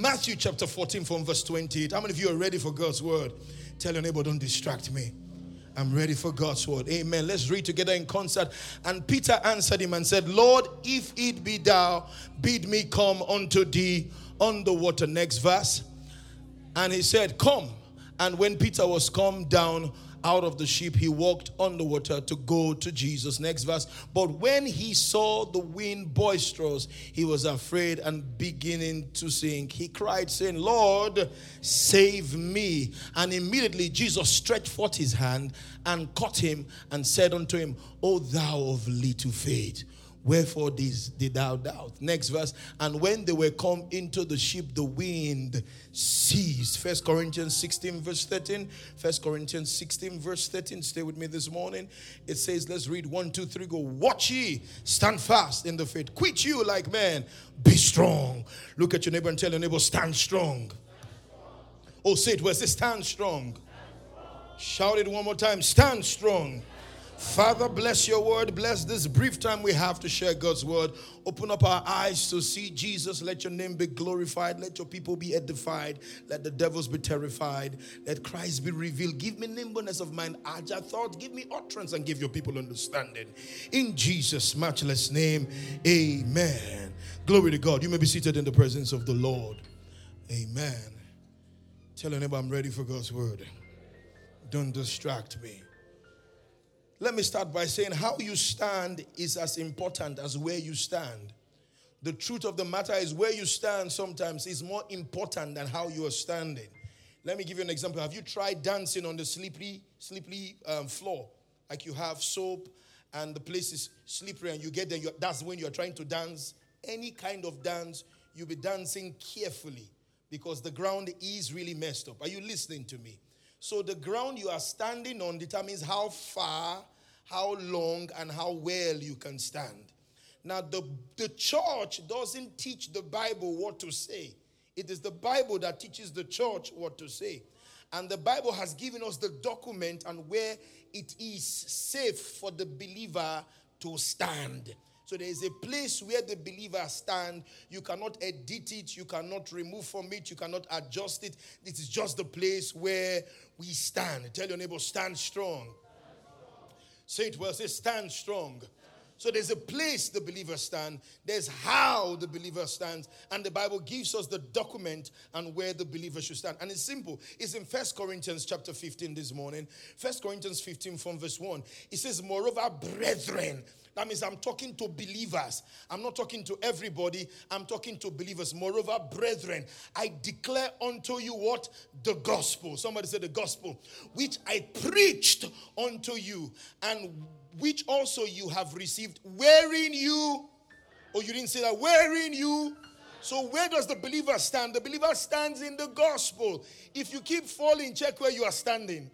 [0.00, 1.92] Matthew chapter 14 from verse 28.
[1.92, 3.34] How many of you are ready for God's word?
[3.78, 5.12] Tell your neighbor, don't distract me.
[5.76, 6.88] I'm ready for God's word.
[6.88, 7.26] Amen.
[7.26, 8.48] Let's read together in concert.
[8.86, 12.08] And Peter answered him and said, Lord, if it be thou,
[12.40, 15.06] bid me come unto thee on the water.
[15.06, 15.82] Next verse.
[16.76, 17.68] And he said, Come.
[18.18, 19.92] And when Peter was come down
[20.24, 23.40] out of the ship, he walked on the water to go to Jesus.
[23.40, 23.86] Next verse.
[24.12, 29.72] But when he saw the wind boisterous, he was afraid and beginning to sink.
[29.72, 31.30] He cried, saying, Lord,
[31.60, 32.92] save me.
[33.16, 35.52] And immediately Jesus stretched forth his hand
[35.86, 39.84] and caught him and said unto him, O thou of little faith
[40.22, 41.92] Wherefore this did thou doubt?
[42.00, 42.52] Next verse.
[42.78, 45.62] And when they were come into the ship, the wind
[45.92, 46.78] ceased.
[46.78, 48.68] First Corinthians 16, verse 13.
[48.96, 50.82] First Corinthians 16, verse 13.
[50.82, 51.88] Stay with me this morning.
[52.26, 53.78] It says, let's read one, two, three, go.
[53.78, 56.14] Watch ye, stand fast in the faith.
[56.14, 57.24] Quit you like men.
[57.62, 58.44] Be strong.
[58.76, 60.70] Look at your neighbor and tell your neighbor, stand strong.
[62.04, 62.42] Oh, say it.
[62.42, 63.56] Where say, stand strong.
[64.58, 65.62] Shout it one more time.
[65.62, 66.62] Stand strong.
[67.20, 68.54] Father, bless your word.
[68.54, 70.92] Bless this brief time we have to share God's word.
[71.26, 73.20] Open up our eyes to see Jesus.
[73.20, 74.58] Let your name be glorified.
[74.58, 75.98] Let your people be edified.
[76.28, 77.76] Let the devils be terrified.
[78.06, 79.18] Let Christ be revealed.
[79.18, 81.20] Give me nimbleness of mind, agile thought.
[81.20, 83.26] Give me utterance and give your people understanding.
[83.70, 85.46] In Jesus' matchless name,
[85.86, 86.90] amen.
[87.26, 87.82] Glory to God.
[87.82, 89.58] You may be seated in the presence of the Lord.
[90.32, 90.80] Amen.
[91.96, 93.46] Tell your neighbor, I'm ready for God's word.
[94.48, 95.62] Don't distract me.
[97.02, 101.32] Let me start by saying how you stand is as important as where you stand.
[102.02, 105.88] The truth of the matter is where you stand sometimes is more important than how
[105.88, 106.68] you are standing.
[107.24, 108.02] Let me give you an example.
[108.02, 111.26] Have you tried dancing on the slippery, slippery um, floor?
[111.70, 112.68] Like you have soap
[113.14, 116.52] and the place is slippery and you get there, that's when you're trying to dance.
[116.84, 119.90] Any kind of dance, you'll be dancing carefully
[120.30, 122.20] because the ground is really messed up.
[122.20, 123.20] Are you listening to me?
[123.62, 126.82] So the ground you are standing on determines how far,
[127.30, 129.84] how long, and how well you can stand.
[130.42, 130.82] Now, the,
[131.16, 134.34] the church doesn't teach the Bible what to say.
[134.76, 137.42] It is the Bible that teaches the church what to say.
[137.92, 140.56] And the Bible has given us the document and where
[140.92, 143.44] it is safe for the believer
[143.80, 144.74] to stand.
[145.04, 147.42] So there is a place where the believer stand.
[147.68, 151.36] You cannot edit it, you cannot remove from it, you cannot adjust it.
[151.64, 153.22] This is just the place where
[153.58, 154.32] we stand.
[154.32, 155.66] Tell your neighbor, stand strong.
[157.10, 158.62] Say it well, say stand strong.
[159.18, 161.00] So there's a place the believer stand.
[161.24, 163.08] There's how the believer stands.
[163.32, 166.58] And the Bible gives us the document and where the believer should stand.
[166.60, 167.20] And it's simple.
[167.40, 169.66] It's in First Corinthians chapter 15 this morning.
[169.96, 171.64] First Corinthians 15 from verse 1.
[171.90, 173.64] It says, Moreover, brethren,
[174.00, 175.62] that means I'm talking to believers.
[175.90, 177.28] I'm not talking to everybody.
[177.50, 178.54] I'm talking to believers.
[178.54, 181.68] Moreover, brethren, I declare unto you what?
[182.02, 182.78] The gospel.
[182.78, 183.78] Somebody said the gospel,
[184.14, 185.44] which I preached
[185.76, 186.50] unto you,
[186.82, 187.10] and
[187.58, 190.48] which also you have received, wherein you,
[191.14, 192.74] oh, you didn't say that, wherein you.
[193.20, 194.74] So, where does the believer stand?
[194.74, 196.64] The believer stands in the gospel.
[196.94, 199.10] If you keep falling, check where you are standing.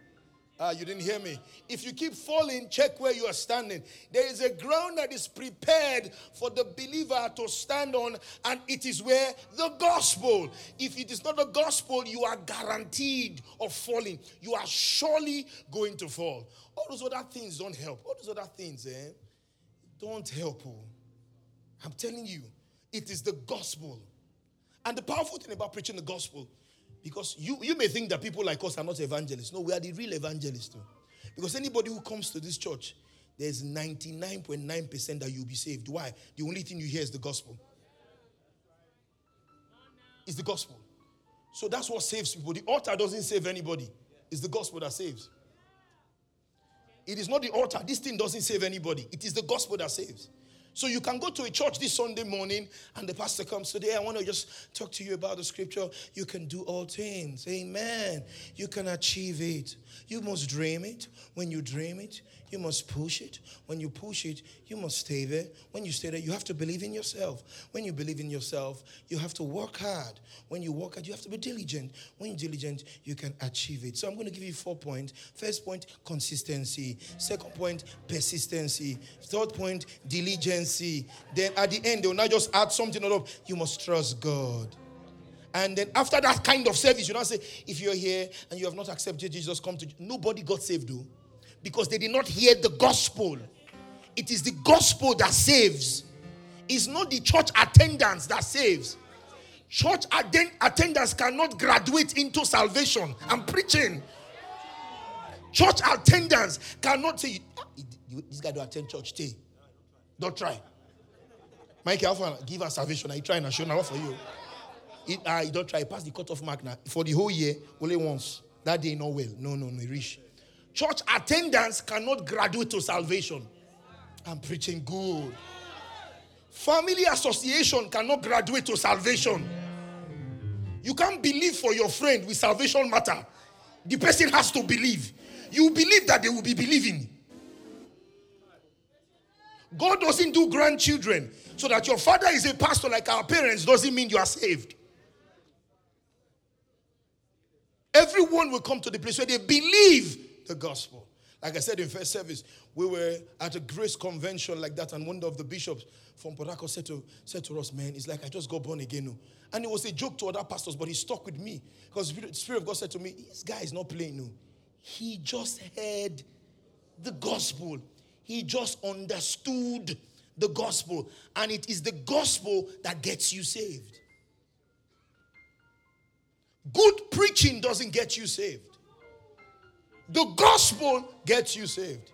[0.59, 1.39] Ah, you didn't hear me.
[1.69, 3.83] If you keep falling, check where you are standing.
[4.11, 8.87] There is a ground that is prepared for the believer to stand on, and it
[8.87, 10.50] is where the gospel.
[10.78, 14.19] If it is not the gospel, you are guaranteed of falling.
[14.41, 16.49] You are surely going to fall.
[16.75, 18.00] All those other things don't help.
[18.06, 19.11] All those other things, eh,
[20.00, 20.62] don't help.
[20.67, 20.84] Oh.
[21.84, 22.41] I'm telling you,
[22.93, 24.00] it is the gospel.
[24.87, 26.49] And the powerful thing about preaching the gospel
[27.06, 29.53] because you, you may think that people like us are not evangelists.
[29.53, 30.83] No, we are the real evangelists too.
[31.37, 32.97] Because anybody who comes to this church,
[33.39, 35.87] there's 99.9% that you'll be saved.
[35.89, 36.12] Why?
[36.34, 37.56] The only thing you hear is the gospel.
[40.27, 40.81] It's the gospel.
[41.53, 42.53] So that's what saves people.
[42.53, 43.88] The altar doesn't save anybody,
[44.28, 45.31] it's the gospel that saves.
[47.06, 47.78] It is not the altar.
[47.87, 49.06] This thing doesn't save anybody.
[49.12, 50.28] It is the gospel that saves.
[50.76, 53.97] So you can go to a church this Sunday morning and the pastor comes today.
[53.97, 55.88] I want to just talk to you about the scripture.
[56.12, 57.49] You can do all things.
[57.49, 58.23] Amen.
[58.56, 59.75] You can achieve it.
[60.06, 61.08] You must dream it.
[61.32, 62.20] When you dream it,
[62.50, 63.38] you must push it.
[63.66, 65.44] When you push it, you must stay there.
[65.72, 67.43] When you stay there, you have to believe in yourself.
[67.72, 70.20] When you believe in yourself, you have to work hard.
[70.48, 71.93] When you work hard, you have to be diligent.
[72.19, 73.96] When you're diligent, you can achieve it.
[73.96, 75.12] So I'm going to give you four points.
[75.34, 76.98] First point, consistency.
[77.19, 78.99] Second point, persistency.
[79.25, 80.78] Third point, diligence.
[81.34, 83.26] Then at the end, they will not just add something up.
[83.46, 84.75] You must trust God.
[85.54, 88.66] And then after that kind of service, you not say, if you're here and you
[88.66, 91.06] have not accepted Jesus, come to nobody got saved, though
[91.66, 93.36] because they did not hear the gospel.
[94.14, 96.04] It is the gospel that saves.
[96.68, 98.96] It's not the church attendance that saves.
[99.68, 103.16] Church attendance cannot graduate into salvation.
[103.28, 104.00] I'm preaching.
[105.50, 107.64] Church attendance cannot say, ah,
[108.30, 109.08] This guy don't attend church.
[109.08, 109.30] Stay.
[110.20, 110.60] Don't try.
[111.84, 113.10] Mike, Alpha, give us salvation.
[113.10, 114.14] I try and show now for you.
[115.08, 115.82] It, uh, you don't try.
[115.82, 116.76] Pass the cutoff mark now.
[116.86, 118.42] For the whole year, only once.
[118.62, 119.26] That day, not well.
[119.40, 119.84] No, no, no.
[119.88, 120.20] Reach.
[120.76, 123.46] Church attendance cannot graduate to salvation.
[124.26, 125.34] I'm preaching good.
[126.50, 129.49] Family association cannot graduate to salvation.
[130.82, 133.26] You can't believe for your friend with salvation matter.
[133.87, 135.14] The person has to believe.
[135.50, 137.08] You believe that they will be believing.
[139.78, 141.32] God doesn't do grandchildren.
[141.56, 144.75] So that your father is a pastor like our parents doesn't mean you are saved.
[147.94, 151.08] Everyone will come to the place where they believe the gospel.
[151.43, 152.44] Like I said in first service,
[152.75, 155.84] we were at a grace convention like that, and one of the bishops
[156.16, 159.06] from Port said to, said to us, Man, it's like I just got born again.
[159.06, 159.19] No.
[159.52, 161.62] And it was a joke to other pastors, but he stuck with me.
[161.88, 164.16] Because the Spirit of God said to me, This guy is not playing.
[164.16, 164.31] No.
[164.81, 166.22] He just heard
[167.02, 167.78] the gospel,
[168.25, 169.96] he just understood
[170.38, 171.08] the gospel.
[171.34, 174.00] And it is the gospel that gets you saved.
[176.72, 178.75] Good preaching doesn't get you saved.
[180.08, 182.12] The gospel gets you saved.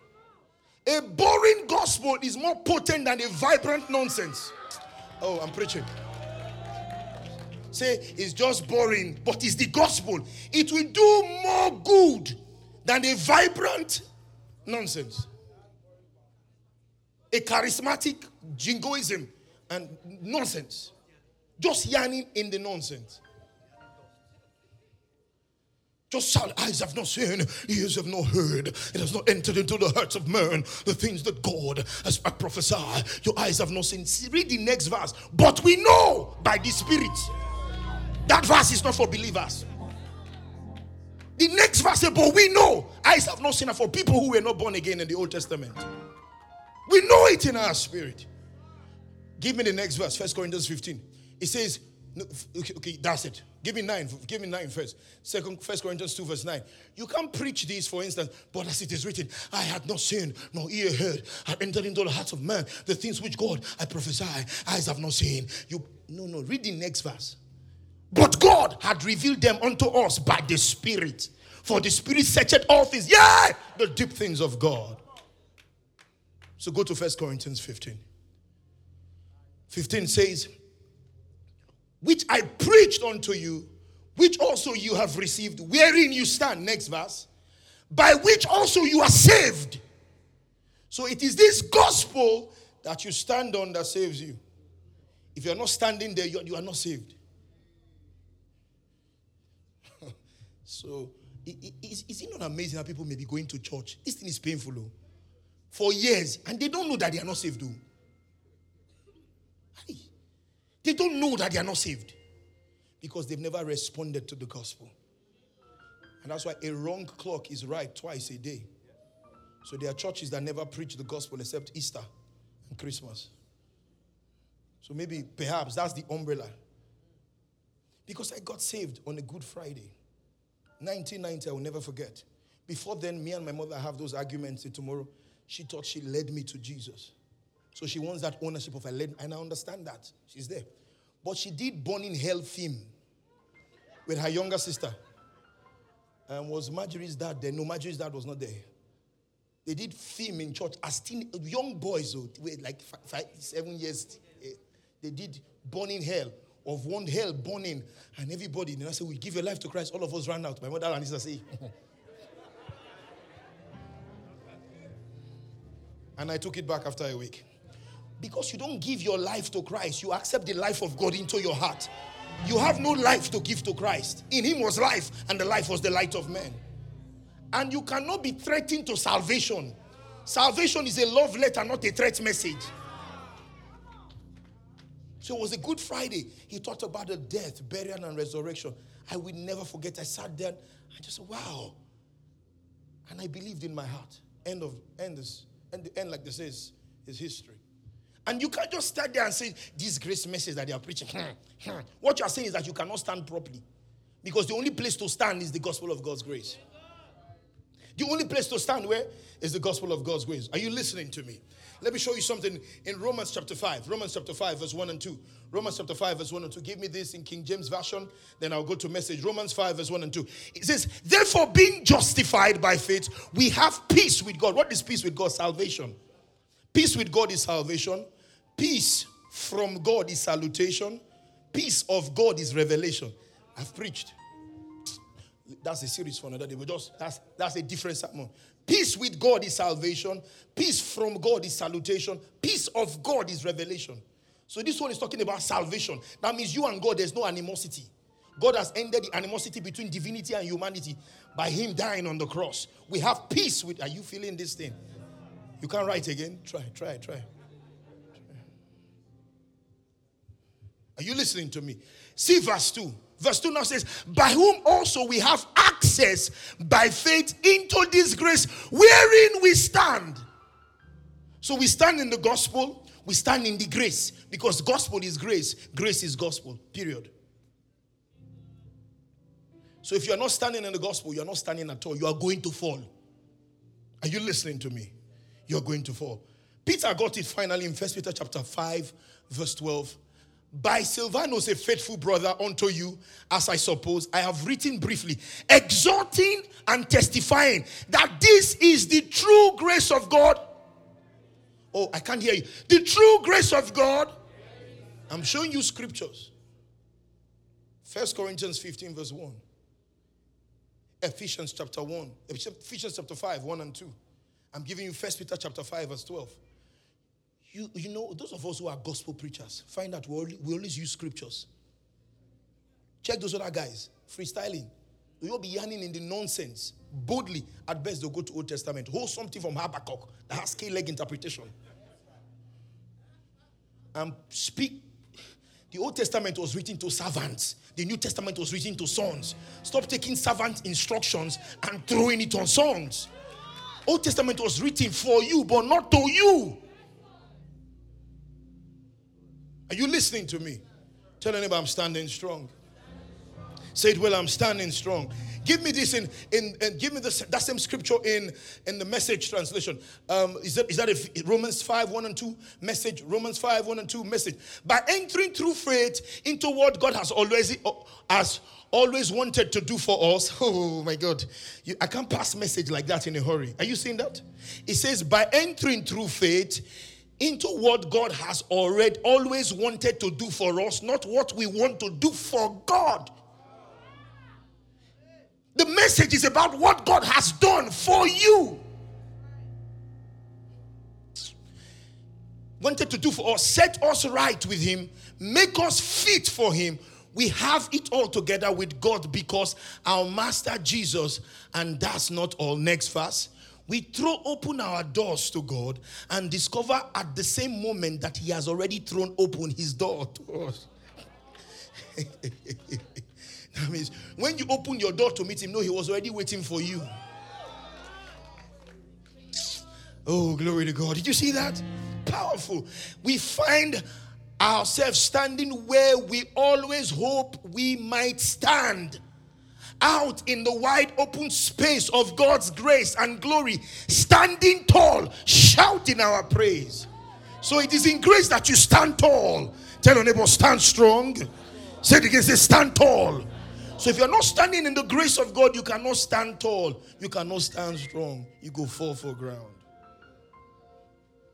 [0.86, 4.52] A boring gospel is more potent than a vibrant nonsense.
[5.20, 5.84] Oh, I'm preaching.
[7.70, 10.20] Say it's just boring, but it's the gospel.
[10.52, 12.36] It will do more good
[12.84, 14.02] than a vibrant
[14.66, 15.26] nonsense.
[17.32, 19.26] A charismatic jingoism
[19.70, 19.88] and
[20.20, 20.92] nonsense.
[21.58, 23.21] Just yarning in the nonsense.
[26.20, 28.68] Shout, eyes have not seen, ears have not heard.
[28.68, 33.04] It has not entered into the hearts of men the things that God has prophesied.
[33.22, 34.04] Your eyes have not seen.
[34.30, 35.14] Read the next verse.
[35.32, 37.18] But we know by the Spirit.
[38.26, 39.64] That verse is not for believers.
[41.38, 44.40] The next verse But we know eyes have not seen are for people who were
[44.40, 45.74] not born again in the Old Testament.
[46.88, 48.26] We know it in our spirit.
[49.40, 51.00] Give me the next verse, First Corinthians 15.
[51.40, 51.80] It says,
[52.56, 53.42] okay, okay, that's it.
[53.62, 54.08] Give me nine.
[54.26, 54.96] Give me nine first.
[55.22, 56.60] Second, First Corinthians 2, verse 9.
[56.96, 60.34] You can't preach this, for instance, but as it is written, I had not seen,
[60.52, 63.84] nor ear heard, had entered into the hearts of man the things which God I
[63.84, 64.24] prophesy,
[64.66, 65.46] eyes have not seen.
[65.68, 67.36] You no, no, read the next verse.
[68.12, 71.28] But God had revealed them unto us by the Spirit.
[71.62, 74.96] For the Spirit searched all things, yeah, the deep things of God.
[76.58, 77.98] So go to First Corinthians 15.
[79.68, 80.48] 15 says,
[82.02, 83.68] which I preached unto you,
[84.16, 86.64] which also you have received, wherein you stand.
[86.64, 87.28] Next verse.
[87.90, 89.80] By which also you are saved.
[90.88, 92.52] So it is this gospel
[92.82, 94.36] that you stand on that saves you.
[95.34, 97.14] If you're not standing there, you are not saved.
[100.64, 101.10] so,
[101.46, 103.98] is, is it not amazing that people may be going to church?
[104.04, 104.90] This thing is painful, though.
[105.70, 107.72] For years, and they don't know that they are not saved, though.
[110.82, 112.12] They don't know that they are not saved
[113.00, 114.88] because they've never responded to the gospel.
[116.22, 118.62] And that's why a wrong clock is right twice a day.
[119.64, 122.00] So there are churches that never preach the gospel except Easter
[122.68, 123.28] and Christmas.
[124.82, 126.48] So maybe, perhaps, that's the umbrella.
[128.06, 129.90] Because I got saved on a Good Friday.
[130.80, 132.22] 1990, I will never forget.
[132.66, 135.06] Before then, me and my mother have those arguments tomorrow.
[135.46, 137.12] She thought she led me to Jesus.
[137.74, 140.10] So she wants that ownership of her land, and I understand that.
[140.26, 140.62] She's there.
[141.24, 142.78] But she did Born in Hell theme
[144.06, 144.94] with her younger sister.
[146.28, 147.52] And was Marjorie's dad there?
[147.52, 148.50] No, Marjorie's dad was not there.
[149.64, 152.28] They did theme in church as teen, young boys, though,
[152.62, 154.18] like five, seven years.
[154.42, 154.48] Eh,
[155.00, 156.32] they did Born in Hell,
[156.66, 157.82] of one hell burning,
[158.18, 158.72] and everybody.
[158.74, 159.94] And I said, We give your life to Christ.
[159.94, 160.60] All of us ran out.
[160.60, 161.40] My mother and sister say,
[166.18, 167.44] And I took it back after a week.
[168.22, 171.42] Because you don't give your life to Christ, you accept the life of God into
[171.42, 171.90] your heart.
[172.46, 174.24] You have no life to give to Christ.
[174.30, 176.54] In Him was life, and the life was the light of men.
[177.52, 179.74] And you cannot be threatened to salvation.
[180.24, 182.64] Salvation is a love letter, not a threat message.
[185.20, 186.28] So it was a good Friday.
[186.48, 188.74] He talked about the death, burial, and resurrection.
[189.10, 189.98] I will never forget.
[189.98, 190.54] I sat there
[190.96, 191.74] I just said, wow.
[193.10, 194.20] And I believed in my heart.
[194.44, 196.72] End of end is end, end like this is
[197.06, 197.54] is history.
[198.26, 201.08] And you can't just stand there and say, this grace message that they are preaching.
[201.08, 201.78] Hmm, hmm.
[202.00, 203.62] What you are saying is that you cannot stand properly.
[204.22, 206.56] Because the only place to stand is the gospel of God's grace.
[207.96, 209.04] The only place to stand where
[209.40, 210.48] is the gospel of God's grace.
[210.52, 211.40] Are you listening to me?
[211.82, 213.88] Let me show you something in Romans chapter 5.
[213.88, 215.18] Romans chapter 5, verse 1 and 2.
[215.50, 216.60] Romans chapter 5, verse 1 and 2.
[216.60, 219.22] Give me this in King James Version, then I'll go to message.
[219.22, 220.26] Romans 5, verse 1 and 2.
[220.54, 224.54] It says, Therefore, being justified by faith, we have peace with God.
[224.54, 225.32] What is peace with God?
[225.32, 225.94] Salvation.
[226.72, 228.04] Peace with God is salvation.
[228.56, 231.00] Peace from God is salutation.
[231.52, 233.12] Peace of God is revelation.
[233.56, 234.14] I've preached.
[235.62, 236.54] That's a series for another day.
[236.54, 238.28] But just that's that's a different sermon.
[238.66, 240.22] Peace with God is salvation.
[240.54, 242.18] Peace from God is salutation.
[242.40, 244.00] Peace of God is revelation.
[244.46, 246.00] So this one is talking about salvation.
[246.20, 247.84] That means you and God, there's no animosity.
[248.40, 250.96] God has ended the animosity between divinity and humanity
[251.36, 252.66] by Him dying on the cross.
[252.88, 253.82] We have peace with.
[253.82, 254.72] Are you feeling this thing?
[255.62, 256.40] You can't write again.
[256.44, 257.22] Try, try, try.
[260.98, 261.78] Are you listening to me?
[262.16, 262.92] See verse 2.
[263.18, 268.46] Verse 2 now says, By whom also we have access by faith into this grace
[268.70, 270.18] wherein we stand.
[271.40, 275.54] So we stand in the gospel, we stand in the grace because gospel is grace,
[275.74, 277.08] grace is gospel, period.
[279.82, 281.96] So if you are not standing in the gospel, you are not standing at all.
[281.96, 282.80] You are going to fall.
[284.02, 284.90] Are you listening to me?
[285.52, 286.22] You are going to fall.
[286.64, 288.92] Peter got it finally in First Peter chapter 5,
[289.28, 289.94] verse 12
[290.62, 292.98] by Silvanus, a faithful brother, unto you,
[293.30, 295.18] as I suppose, I have written briefly,
[295.50, 300.40] exhorting and testifying that this is the true grace of God.
[301.74, 302.44] Oh, I can't hear you.
[302.68, 304.10] The true grace of God.
[305.10, 306.30] I'm showing you scriptures.
[307.84, 309.32] First Corinthians 15, verse 1.
[311.02, 312.10] Ephesians chapter 1.
[312.30, 313.92] Ephesians chapter 5, 1 and 2.
[314.54, 316.30] I'm giving you First Peter chapter 5, verse 12.
[317.52, 320.76] You, you know, those of us who are gospel preachers find that we, we always
[320.78, 321.46] use scriptures.
[323.02, 324.66] Check those other guys, freestyling.
[325.20, 326.72] You'll be yarning in the nonsense.
[326.92, 328.88] Boldly, at best, they'll go to Old Testament.
[328.88, 331.44] Hold something from Habakkuk that has K-leg interpretation.
[333.94, 334.82] And speak.
[335.70, 337.56] The Old Testament was written to servants.
[337.76, 339.34] The New Testament was written to sons.
[339.62, 341.38] Stop taking servant instructions
[341.70, 343.08] and throwing it on sons.
[343.86, 346.56] Old Testament was written for you, but not to you.
[349.70, 350.60] Are you listening to me?
[351.18, 352.48] Tell anybody I'm standing strong.
[353.74, 355.10] Say it well, I'm standing strong.
[355.44, 358.30] Give me this in, in, in give me this, that same scripture in,
[358.66, 359.78] in the message translation.
[360.08, 363.02] Um, is that, is that a, Romans 5, 1 and 2 message?
[363.02, 364.36] Romans 5, 1 and 2 message.
[364.64, 367.56] By entering through faith into what God has always,
[368.08, 368.40] has
[368.72, 370.32] always wanted to do for us.
[370.40, 371.24] Oh my God.
[371.64, 373.54] You, I can't pass message like that in a hurry.
[373.58, 374.20] Are you seeing that?
[374.66, 376.66] It says, by entering through faith
[377.20, 381.78] into what God has already always wanted to do for us, not what we want
[381.80, 383.10] to do for God.
[385.54, 388.58] The message is about what God has done for you.
[392.60, 394.88] Wanted to do for us, set us right with Him,
[395.20, 396.78] make us fit for Him.
[397.14, 401.20] We have it all together with God because our Master Jesus,
[401.54, 402.56] and that's not all.
[402.56, 403.28] Next verse
[403.68, 405.78] we throw open our doors to God
[406.10, 410.32] and discover at the same moment that He has already thrown open His door to
[410.42, 410.66] us.
[411.96, 416.42] that means when you open your door to meet Him, no, He was already waiting
[416.42, 416.82] for you.
[420.06, 420.96] Oh, glory to God.
[420.96, 421.62] Did you see that?
[422.04, 422.66] Powerful.
[423.04, 423.82] We find
[424.42, 428.98] ourselves standing where we always hope we might stand
[429.80, 436.24] out in the wide open space of God's grace and glory, standing tall, shouting our
[436.24, 436.88] praise.
[437.40, 439.54] So it is in grace that you stand tall.
[439.80, 441.16] Tell your neighbor, stand strong.
[441.80, 443.24] Say it again, say, stand tall.
[443.78, 446.80] So if you're not standing in the grace of God, you cannot stand tall.
[447.00, 448.26] You cannot stand strong.
[448.40, 449.54] You go fall for ground.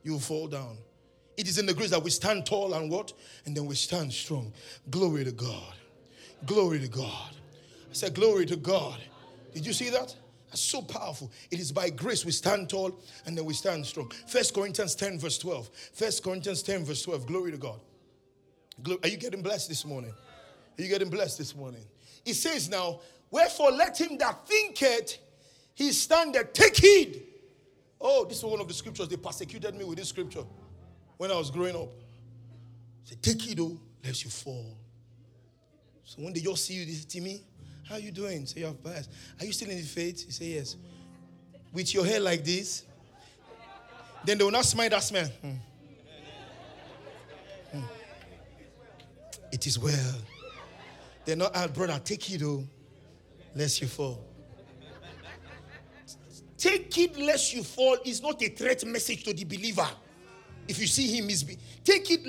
[0.03, 0.79] You fall down.
[1.39, 3.13] It is in the grace that we stand tall and what?
[3.47, 4.53] And then we stand strong.
[4.91, 5.73] Glory to God.
[6.45, 7.31] Glory to God.
[7.89, 8.99] I said, Glory to God.
[9.55, 10.15] Did you see that?
[10.49, 11.31] That's so powerful.
[11.53, 14.11] It is by grace we stand tall and then we stand strong.
[14.27, 15.71] First Corinthians 10, verse 12.
[15.93, 17.27] First Corinthians 10, verse 12.
[17.27, 17.79] Glory to God.
[19.05, 20.13] Are you getting blessed this morning?
[20.77, 21.85] Are you getting blessed this morning?
[22.25, 22.99] It says now,
[23.31, 25.19] Wherefore let him that thinketh
[25.77, 27.23] he standeth, take heed.
[28.01, 29.07] Oh, this is one of the scriptures.
[29.07, 30.43] They persecuted me with this scripture
[31.19, 31.91] when I was growing up.
[33.05, 34.77] Say, take it though, lest you fall.
[36.05, 37.43] So when they just see you, they say, me.
[37.87, 38.47] How are you doing?
[38.47, 39.11] Say, you have passed.
[39.39, 40.25] Are you still in the faith?
[40.25, 40.77] You say, yes.
[41.73, 42.85] With your hair like this.
[44.25, 45.29] Then they will not smile that smile.
[45.43, 45.51] Hmm.
[47.73, 47.85] Hmm.
[49.53, 50.15] It is well.
[51.25, 52.01] They're not out, brother.
[52.03, 52.65] Take it, though,
[53.55, 54.25] lest you fall.
[56.57, 59.89] take it lest you fall is not a threat message to the believer.
[60.69, 62.21] If you see him misbe, take it.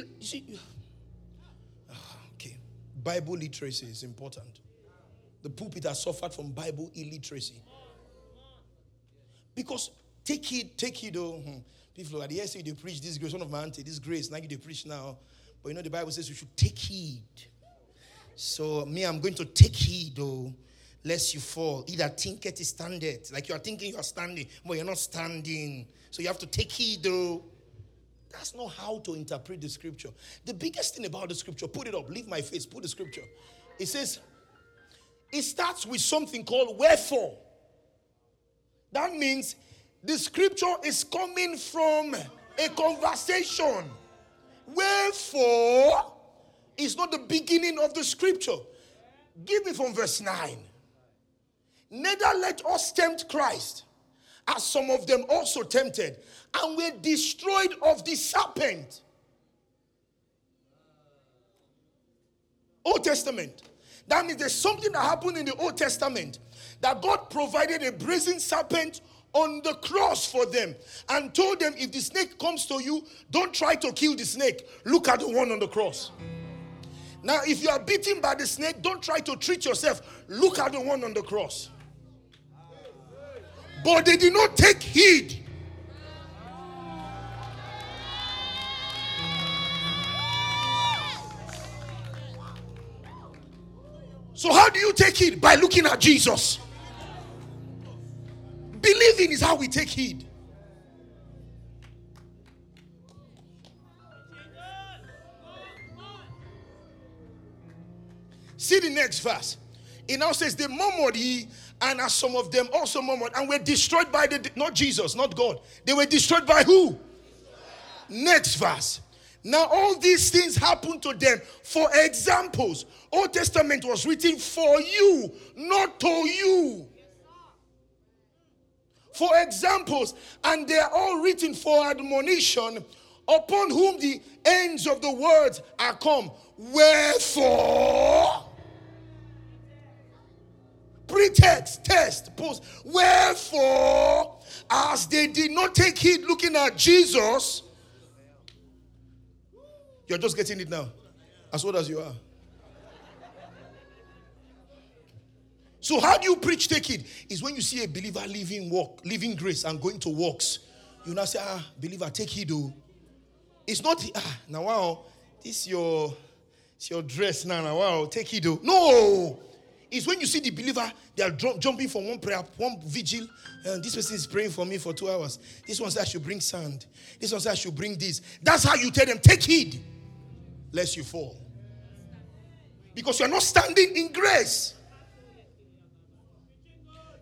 [2.34, 2.58] Okay,
[3.04, 4.62] Bible literacy is important.
[5.42, 7.62] The pulpit has suffered from Bible illiteracy.
[9.54, 9.92] Because
[10.24, 11.34] take it, take it, though.
[11.34, 11.58] Hmm.
[11.94, 13.34] People at the yesterday they preach this grace.
[13.34, 15.18] One of my auntie, this grace, now you they preach now.
[15.62, 17.24] But you know the Bible says we should take heed.
[18.36, 20.54] So me, I'm going to take heed, though
[21.04, 21.84] lest you fall.
[21.88, 24.98] Either think it is standeth, like you are thinking you are standing, but you're not
[24.98, 25.88] standing.
[26.12, 27.44] So you have to take heed, though.
[28.32, 30.10] That's not how to interpret the scripture.
[30.46, 33.24] The biggest thing about the scripture, put it up, leave my face, put the scripture.
[33.80, 34.20] It says,
[35.32, 37.38] it starts with something called wherefore.
[38.92, 39.56] That means
[40.04, 43.86] the scripture is coming from a conversation.
[44.68, 46.14] Wherefore
[46.78, 48.58] is not the beginning of the scripture.
[49.46, 50.58] Give me from verse 9.
[51.92, 53.84] Neither let us tempt Christ,
[54.56, 56.18] as some of them also tempted,
[56.62, 59.02] and were destroyed of the serpent.
[62.86, 63.64] Old Testament.
[64.08, 66.40] That means there's something that happened in the Old Testament
[66.82, 69.02] that God provided a brazen serpent
[69.34, 70.76] on the cross for them
[71.10, 74.68] and told them if the snake comes to you, don't try to kill the snake.
[74.86, 76.12] Look at the one on the cross.
[77.22, 80.24] Now, if you are beaten by the snake, don't try to treat yourself.
[80.28, 81.70] Look at the one on the cross.
[83.84, 85.40] But they did not take heed.
[94.34, 95.42] So, how do you take heed?
[95.42, 96.60] By looking at Jesus.
[98.80, 100.26] Believing is how we take heed.
[108.56, 109.58] See the next verse.
[110.08, 111.48] It now says, The murmured he
[111.82, 115.36] and as some of them also murmured and were destroyed by the not Jesus, not
[115.36, 115.60] God.
[115.86, 116.98] They were destroyed by who?
[118.10, 119.02] Next verse.
[119.44, 122.86] Now all these things happened to them for examples.
[123.12, 126.86] Old Testament was written for you, not to you.
[129.14, 130.14] For examples,
[130.44, 132.84] and they are all written for admonition,
[133.28, 136.32] upon whom the ends of the words are come.
[136.58, 138.49] Wherefore,
[141.10, 142.64] pretext, test, post.
[142.86, 147.64] Wherefore, as they did not take heed looking at Jesus,
[150.08, 150.90] you're just getting it now,
[151.54, 152.14] as old as you are.
[155.82, 157.06] So, how do you preach take it?
[157.30, 160.60] Is when you see a believer living walk, living grace and going to works.
[161.06, 162.74] You now say, ah, believer, take heed, though.
[163.66, 165.00] It's not ah, now wow,
[165.44, 166.14] this your
[166.76, 168.60] it's your dress now, now wow, take heed, though.
[168.62, 169.40] No,
[169.92, 173.28] is when you see the believer, they are jumping from one prayer, one vigil.
[173.66, 175.40] And this person is praying for me for two hours.
[175.66, 176.86] This one says I should bring sand.
[177.20, 178.22] This one says I should bring this.
[178.42, 179.82] That's how you tell them, take heed,
[180.72, 181.36] lest you fall.
[182.94, 184.76] Because you are not standing in grace.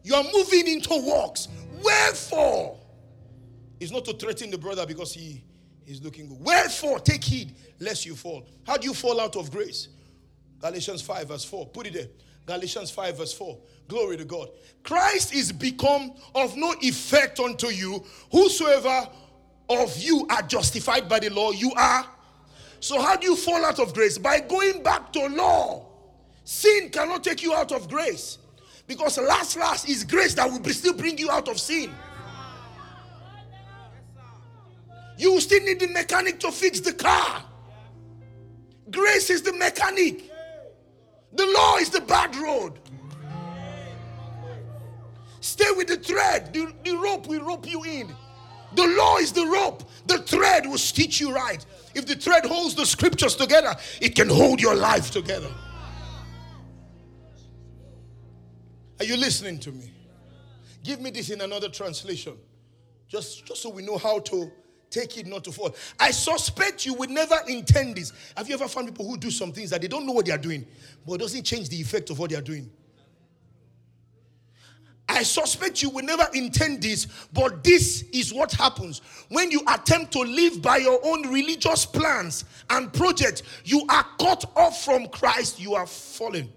[0.03, 1.47] You are moving into works.
[1.83, 2.77] Wherefore?
[3.79, 5.43] It's not to threaten the brother because he
[5.85, 6.39] is looking good.
[6.41, 8.47] Wherefore, take heed lest you fall.
[8.65, 9.89] How do you fall out of grace?
[10.59, 11.67] Galatians 5, verse 4.
[11.67, 12.07] Put it there.
[12.47, 13.57] Galatians 5, verse 4.
[13.89, 14.49] Glory to God.
[14.83, 18.03] Christ is become of no effect unto you.
[18.31, 19.09] Whosoever
[19.69, 22.05] of you are justified by the law, you are.
[22.79, 24.17] So, how do you fall out of grace?
[24.17, 25.87] By going back to law.
[26.45, 28.37] Sin cannot take you out of grace.
[28.87, 31.93] Because last, last is grace that will still bring you out of sin.
[35.17, 37.43] You still need the mechanic to fix the car.
[38.89, 40.31] Grace is the mechanic.
[41.37, 42.79] The law is the bad road.
[45.39, 46.51] Stay with the thread.
[46.51, 48.13] The, the rope will rope you in.
[48.75, 49.83] The law is the rope.
[50.07, 51.63] The thread will stitch you right.
[51.93, 55.49] If the thread holds the scriptures together, it can hold your life together.
[58.99, 59.93] Are you listening to me?
[60.83, 62.35] Give me this in another translation.
[63.07, 64.51] Just, just so we know how to
[64.89, 65.75] Take it not to fall.
[65.99, 68.13] I suspect you would never intend this.
[68.35, 70.31] Have you ever found people who do some things that they don't know what they
[70.31, 70.65] are doing,
[71.05, 72.69] but it doesn't change the effect of what they are doing?
[75.09, 80.11] I suspect you will never intend this, but this is what happens when you attempt
[80.13, 83.43] to live by your own religious plans and projects.
[83.63, 86.51] You are cut off from Christ, you are fallen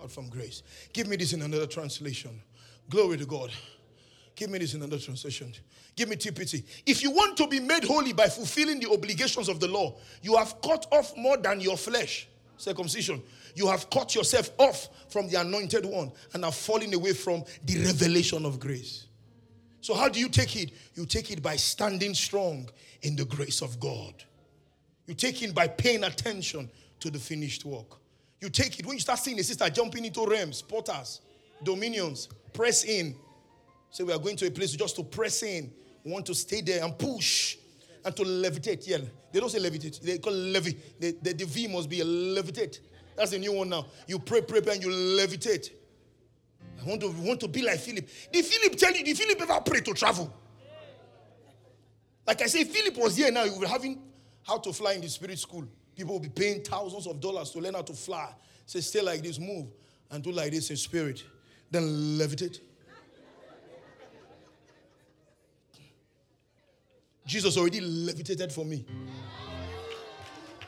[0.00, 0.62] out from grace.
[0.92, 2.40] Give me this in another translation.
[2.88, 3.50] Glory to God.
[4.40, 5.52] Give me this in another translation.
[5.94, 6.62] Give me TPT.
[6.86, 10.34] If you want to be made holy by fulfilling the obligations of the law, you
[10.34, 12.26] have cut off more than your flesh.
[12.56, 13.22] Circumcision.
[13.54, 17.84] You have cut yourself off from the anointed one and are falling away from the
[17.84, 19.08] revelation of grace.
[19.82, 20.70] So, how do you take it?
[20.94, 22.66] You take it by standing strong
[23.02, 24.14] in the grace of God.
[25.06, 27.98] You take it by paying attention to the finished work.
[28.40, 31.20] You take it when you start seeing a sister jumping into realms, portals,
[31.62, 33.14] dominions, press in.
[33.90, 35.72] Say, we are going to a place just to press in.
[36.04, 37.56] We want to stay there and push
[38.04, 38.86] and to levitate.
[38.86, 38.98] Yeah,
[39.32, 40.72] they don't say levitate, they call levi.
[40.98, 42.80] The, the, the V must be a levitate.
[43.16, 43.86] That's the new one now.
[44.06, 45.70] You pray, pray, pray, and you levitate.
[46.80, 48.08] I want to want to be like Philip.
[48.32, 49.04] Did Philip tell you?
[49.04, 50.32] Did Philip ever pray to travel?
[52.26, 53.44] Like I say, Philip was here now.
[53.44, 54.00] He was having
[54.46, 55.66] how to fly in the spirit school.
[55.94, 58.32] People will be paying thousands of dollars to learn how to fly.
[58.64, 59.66] Say, stay like this, move,
[60.10, 61.22] and do like this in spirit.
[61.70, 61.82] Then
[62.18, 62.60] levitate.
[67.30, 68.84] Jesus already levitated for me.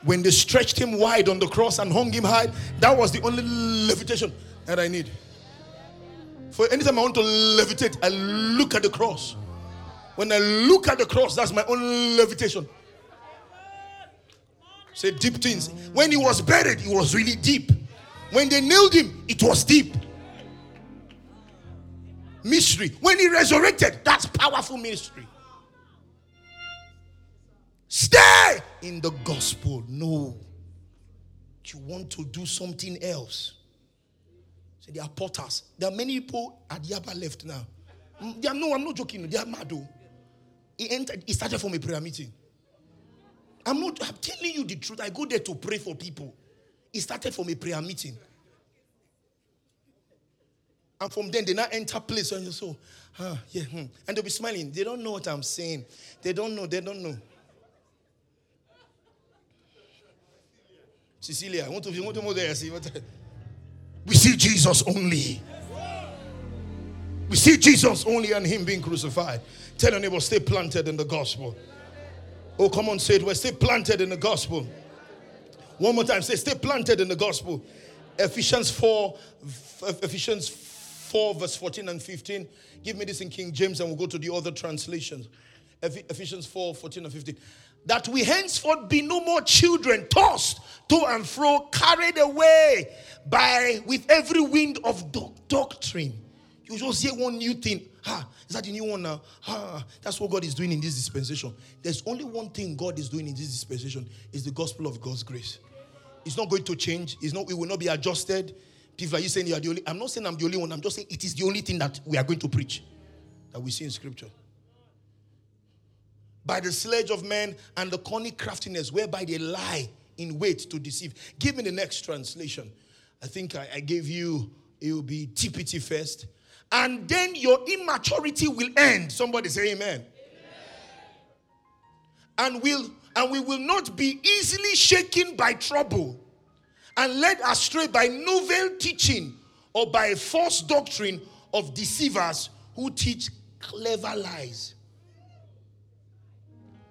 [0.05, 3.21] When they stretched him wide on the cross and hung him high, that was the
[3.23, 4.33] only levitation
[4.67, 5.11] that I need.
[6.53, 9.35] For anytime I want to levitate, I look at the cross.
[10.15, 12.69] When I look at the cross, that's my own levitation.
[14.95, 15.69] Say deep things.
[15.93, 17.73] When he was buried, it was really deep.
[18.31, 19.97] When they nailed him, it was deep.
[22.45, 22.93] Mystery.
[23.01, 25.27] When he resurrected, that's powerful mystery.
[27.95, 29.85] Stay in the gospel.
[29.87, 30.35] No.
[31.67, 33.53] You want to do something else.
[34.81, 35.65] So they are potters.
[35.79, 37.67] There are many people at Yaba left now.
[38.23, 39.29] Mm, they are, no, I'm not joking.
[39.29, 39.71] They are mad.
[40.79, 42.33] He entered, he started from a prayer meeting.
[43.67, 45.03] I'm not, I'm telling you the truth.
[45.03, 46.35] I go there to pray for people.
[46.95, 48.17] It started from a prayer meeting.
[50.99, 52.75] And from then they now enter place and you so,
[53.21, 53.85] ah, yeah, hmm.
[54.09, 54.73] and they'll be smiling.
[54.73, 55.85] They don't know what I'm saying.
[56.23, 57.19] They don't know, they don't know.
[61.23, 62.53] Cecilia, I want to, want to more there.
[62.53, 62.99] See what uh,
[64.05, 65.41] we see Jesus only.
[67.29, 69.41] We see Jesus only and Him being crucified.
[69.79, 71.57] Tell your neighbor, stay planted in the gospel.
[72.59, 73.23] Oh, come on, say it.
[73.23, 74.67] We're stay planted in the gospel.
[75.79, 77.65] One more time, say, stay planted in the gospel.
[78.19, 79.17] Ephesians 4,
[80.03, 82.49] Ephesians 4, verse 14 and 15.
[82.83, 85.29] Give me this in King James and we'll go to the other translations.
[85.81, 87.37] Ephesians 4, 14 and 15.
[87.87, 92.95] That we henceforth be no more children, tossed to and fro, carried away
[93.27, 96.13] by with every wind of do- doctrine.
[96.65, 97.89] You just hear one new thing.
[98.05, 99.21] Ha, is that the new one now?
[99.43, 101.55] Ha, that's what God is doing in this dispensation.
[101.83, 105.23] There's only one thing God is doing in this dispensation is the gospel of God's
[105.23, 105.59] grace.
[106.25, 107.17] It's not going to change.
[107.21, 107.51] It's not.
[107.51, 108.55] It will not be adjusted.
[108.97, 109.83] People are you saying you are the only.
[109.87, 110.73] I'm not saying I'm the only one.
[110.73, 112.83] I'm just saying it is the only thing that we are going to preach
[113.53, 114.29] that we see in Scripture.
[116.45, 120.79] By the sledge of men and the cunning craftiness whereby they lie in wait to
[120.79, 121.15] deceive.
[121.39, 122.71] Give me the next translation.
[123.23, 124.51] I think I, I gave you,
[124.81, 126.27] it will be TPT first.
[126.73, 129.13] And then your immaturity will end.
[129.13, 130.05] Somebody say amen.
[130.05, 130.05] amen.
[132.39, 136.19] And will and we will not be easily shaken by trouble
[136.97, 139.35] and led astray by novel teaching
[139.73, 141.21] or by false doctrine
[141.53, 144.72] of deceivers who teach clever lies.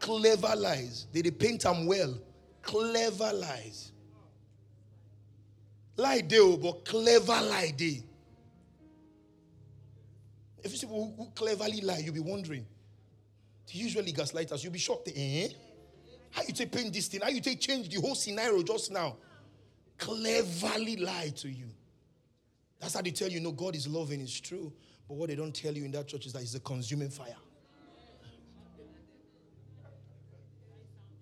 [0.02, 1.06] Clever lies.
[1.14, 2.18] They, they paint them well.
[2.64, 3.92] Clever lies.
[5.96, 8.04] Lie they, but clever lie they.
[10.64, 12.66] If you see people who, cleverly lie, you'll be wondering.
[13.70, 15.10] Usually gaslighters, you'll be shocked.
[15.16, 15.48] Eh?
[16.32, 17.22] How you take paint this thing?
[17.22, 19.16] How you take change the whole scenario just now?
[19.98, 21.68] Cleverly lie to you.
[22.80, 24.74] That's how they tell you, no, God is loving, it's true.
[25.08, 27.36] But what they don't tell you in that church is that it's a consuming fire.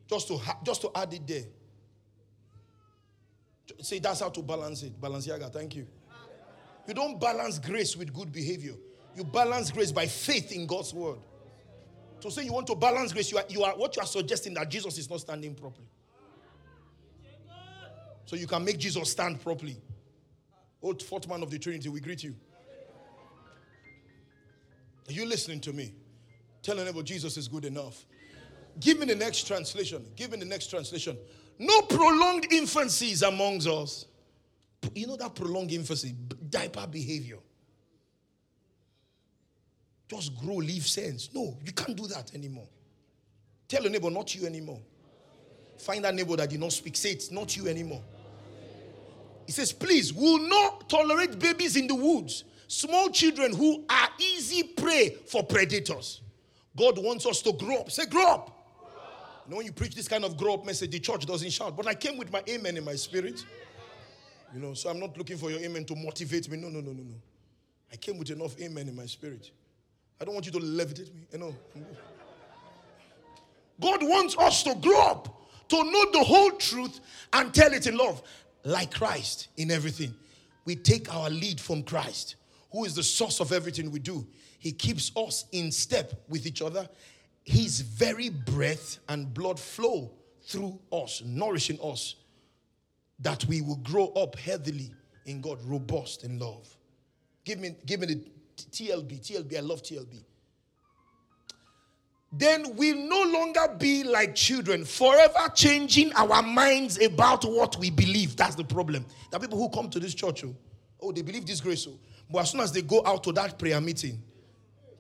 [0.10, 1.43] Just to, ha- just to add it there.
[3.82, 5.00] Say that's how to balance it.
[5.00, 5.88] Balenciaga, thank you.
[6.88, 8.74] You don't balance grace with good behavior.
[9.15, 11.19] You balance grace by faith in God's word.
[12.22, 14.56] To say you want to balance grace, you are, you are what you are suggesting
[14.56, 15.88] that Jesus is not standing properly.
[18.26, 19.78] So you can make Jesus stand properly.
[20.82, 22.36] Old fourth man of the Trinity, we greet you.
[25.08, 25.93] Are you listening to me?
[26.62, 28.06] Tell neighbor Jesus is good enough.
[28.80, 30.06] Give me the next translation.
[30.15, 31.18] Give me the next translation.
[31.58, 34.06] No prolonged infancies amongst us.
[34.96, 36.15] You know that prolonged infancy,
[36.50, 37.39] diaper behavior.
[40.08, 41.30] Just grow, leave sense.
[41.34, 42.68] No, you can't do that anymore.
[43.68, 44.80] Tell your neighbor, not you anymore.
[45.78, 46.96] Find that neighbor that did not speak.
[46.96, 48.02] Say it's not you anymore.
[49.46, 54.63] He says, please, will not tolerate babies in the woods, small children who are easy
[54.63, 56.22] prey for predators.
[56.78, 57.92] God wants us to grow up.
[57.92, 58.59] Say, grow up.
[59.49, 61.75] Know, when you preach this kind of grow up message, the church doesn't shout.
[61.75, 63.43] But I came with my amen in my spirit.
[64.53, 66.57] You know, so I'm not looking for your amen to motivate me.
[66.57, 67.15] No, no, no, no, no.
[67.91, 69.49] I came with enough amen in my spirit.
[70.21, 71.27] I don't want you to levitate me.
[71.31, 71.55] You know.
[73.81, 76.99] God wants us to grow up, to know the whole truth
[77.33, 78.21] and tell it in love,
[78.63, 80.13] like Christ in everything.
[80.65, 82.35] We take our lead from Christ,
[82.71, 84.27] who is the source of everything we do.
[84.59, 86.88] He keeps us in step with each other.
[87.43, 90.12] His very breath and blood flow
[90.43, 92.15] through us, nourishing us,
[93.19, 94.91] that we will grow up healthily
[95.25, 96.67] in God, robust in love.
[97.43, 98.15] Give me, give me the
[98.71, 99.58] TLB, TLB.
[99.58, 100.23] I love TLB
[102.32, 108.36] then we'll no longer be like children, forever changing our minds about what we believe.
[108.36, 109.06] That's the problem.
[109.32, 110.56] There are people who come to this church, oh,
[111.02, 111.97] oh they believe this grace, oh,
[112.30, 114.21] but as soon as they go out to that prayer meeting,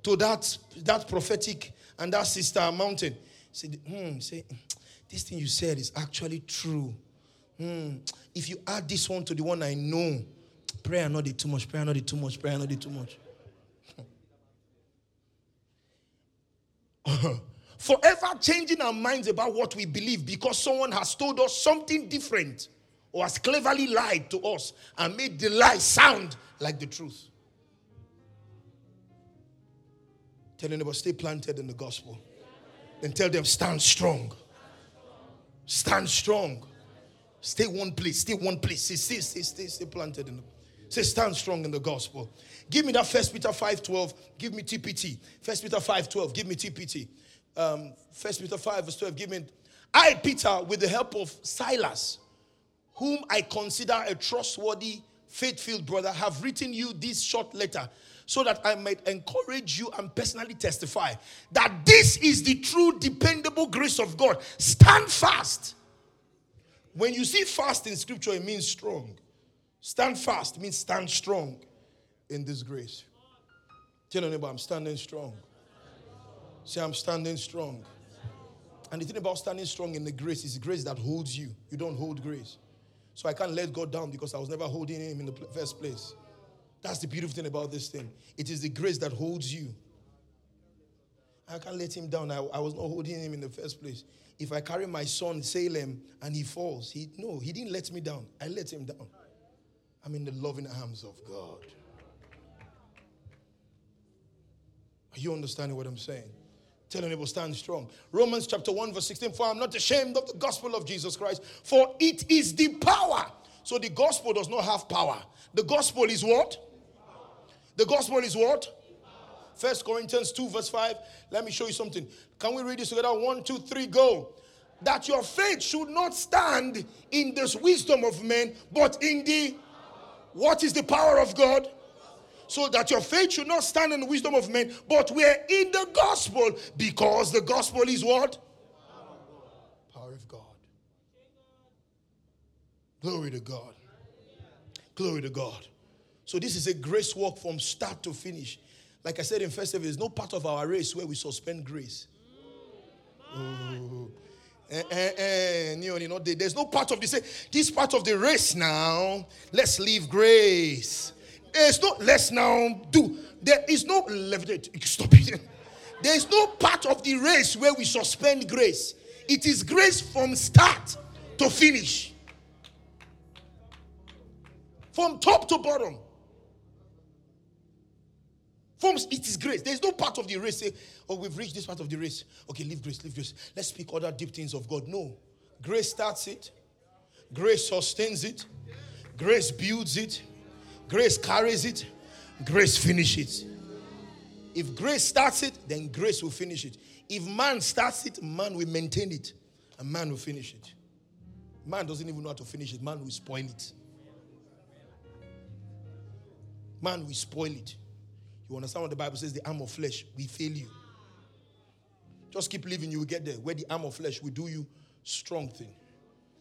[0.01, 3.15] to that that prophetic and that sister mountain,
[3.51, 4.45] say, hmm, say,
[5.09, 6.93] this thing you said is actually true.
[7.57, 7.97] Hmm.
[8.33, 10.21] If you add this one to the one I know,
[10.81, 13.19] prayer not did too much, prayer not did too much, prayer not did too much.
[17.77, 22.69] forever changing our minds about what we believe because someone has told us something different
[23.11, 27.28] or has cleverly lied to us and made the lie sound like the truth.
[30.59, 32.19] Tell anybody, stay planted in the gospel.
[33.01, 34.33] Then tell them, stand strong.
[35.65, 36.65] Stand strong.
[37.39, 38.19] Stay one place.
[38.19, 38.83] Stay one place.
[38.83, 40.43] Stay, stay, stay, stay, stay planted in the
[40.89, 42.33] Say, stand strong in the gospel.
[42.69, 44.13] Give me that First Peter 5.12.
[44.39, 45.17] Give me TPT.
[45.39, 46.33] First Peter 5.12.
[46.33, 47.07] Give me TPT.
[47.55, 49.15] Um, First Peter 5 verse 12.
[49.15, 49.45] Give me.
[49.93, 52.17] I, Peter, with the help of Silas,
[52.95, 57.87] whom I consider a trustworthy, faith-filled brother, have written you this short letter
[58.29, 61.15] so that I might encourage you and personally testify
[61.51, 64.37] that this is the true, dependable grace of God.
[64.59, 65.73] Stand fast.
[66.93, 69.17] When you see fast in scripture, it means strong.
[69.81, 71.57] Stand fast means stand strong
[72.29, 73.03] in this grace.
[74.11, 75.33] Tell your neighbor, I'm standing strong.
[76.65, 77.83] Say, I'm standing strong.
[78.91, 81.49] And the thing about standing strong in the grace is grace that holds you.
[81.71, 82.57] You don't hold grace.
[83.15, 85.79] So I can't let God down because I was never holding Him in the first
[85.79, 86.13] place.
[86.81, 88.09] That's the beautiful thing about this thing.
[88.37, 89.73] It is the grace that holds you.
[91.47, 92.31] I can't let Him down.
[92.31, 94.03] I, I was not holding Him in the first place.
[94.39, 97.99] If I carry my son Salem and he falls, he no, he didn't let me
[97.99, 98.25] down.
[98.41, 99.05] I let him down.
[100.05, 101.65] I'm in the loving arms of God.
[105.13, 106.29] Are you understanding what I'm saying?
[106.89, 107.89] Tell your neighbor, stand strong.
[108.13, 109.33] Romans chapter 1, verse 16.
[109.33, 113.25] For I'm not ashamed of the gospel of Jesus Christ, for it is the power.
[113.63, 115.21] So the gospel does not have power.
[115.53, 116.57] The gospel is what?
[117.79, 118.67] The gospel is what?
[119.55, 120.95] First Corinthians 2, verse 5.
[121.31, 122.05] Let me show you something.
[122.37, 123.07] Can we read this together?
[123.07, 124.33] One, two, three, go.
[124.81, 129.55] That your faith should not stand in this wisdom of men, but in the
[130.33, 131.69] what is the power of God?
[132.49, 135.71] So that your faith should not stand in the wisdom of men, but we're in
[135.71, 138.37] the gospel because the gospel is what?
[139.93, 140.41] Power of God.
[143.01, 143.73] Glory to God.
[144.95, 145.65] Glory to God.
[146.29, 148.59] So this is a grace walk from start to finish.
[149.03, 151.65] Like I said in first service, there's no part of our race where we suspend
[151.65, 152.05] grace.
[153.35, 154.11] Oh.
[154.69, 157.47] Eh, eh, eh, there's no part of this.
[157.51, 159.25] This part of the race now.
[159.51, 161.13] Let's leave grace.
[161.51, 161.95] There's no.
[161.99, 163.17] Let's now do.
[163.41, 164.05] There is no.
[164.83, 165.41] Stop it.
[166.03, 168.93] There is no part of the race where we suspend grace.
[169.27, 170.95] It is grace from start
[171.39, 172.13] to finish,
[174.91, 175.97] from top to bottom.
[178.79, 179.61] From it is grace.
[179.61, 180.59] There's no part of the race.
[180.59, 180.73] Say,
[181.09, 182.23] oh, we've reached this part of the race.
[182.49, 183.33] Okay, leave grace, leave grace.
[183.55, 184.87] Let's speak other deep things of God.
[184.87, 185.17] No.
[185.61, 186.51] Grace starts it,
[187.33, 188.45] grace sustains it,
[189.17, 190.21] grace builds it,
[190.87, 191.85] grace carries it,
[192.45, 193.47] grace finishes it.
[194.55, 196.77] If grace starts it, then grace will finish it.
[197.09, 199.33] If man starts it, man will maintain it,
[199.77, 200.73] and man will finish it.
[201.65, 203.73] Man doesn't even know how to finish it, man will spoil it.
[206.81, 207.75] Man will spoil it.
[208.49, 209.31] You understand what the Bible says?
[209.31, 210.67] The arm of flesh will fail you.
[212.31, 213.35] Just keep living, you will get there.
[213.35, 214.65] Where the arm of flesh will do you
[215.03, 215.69] strong thing.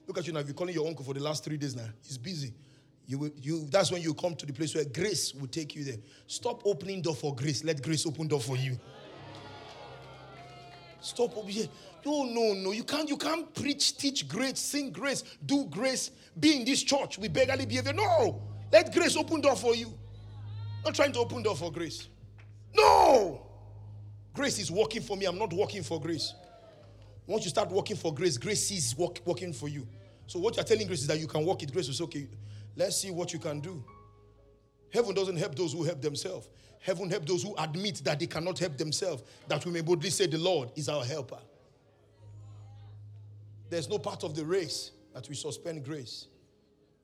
[0.07, 0.41] Look at you now.
[0.41, 2.53] You're calling your uncle for the last three days now, he's busy.
[3.07, 5.83] You will, you, that's when you come to the place where grace will take you
[5.83, 5.97] there.
[6.27, 7.65] Stop opening door for grace.
[7.65, 8.79] Let grace open door for you.
[11.01, 11.35] Stop.
[12.05, 12.73] No, no, no.
[12.73, 13.09] You can't.
[13.09, 17.65] You can't preach, teach grace, sing grace, do grace, be in this church with beggarly
[17.65, 17.95] behavior.
[17.95, 18.43] No.
[18.71, 19.93] Let grace open door for you.
[20.85, 22.09] Not trying to open door for grace.
[22.75, 23.43] No.
[24.35, 25.27] Grace is working for me.
[25.27, 26.35] I'm not working for grace.
[27.27, 29.87] Once you start working for grace, grace is work, working for you.
[30.27, 31.73] So what you're telling grace is that you can work it.
[31.73, 32.27] Grace is okay.
[32.77, 33.83] Let's see what you can do.
[34.91, 36.49] Heaven doesn't help those who help themselves.
[36.81, 40.27] Heaven help those who admit that they cannot help themselves, that we may boldly say,
[40.27, 41.39] The Lord is our helper.
[43.69, 46.29] There's no part of the race that we suspend grace.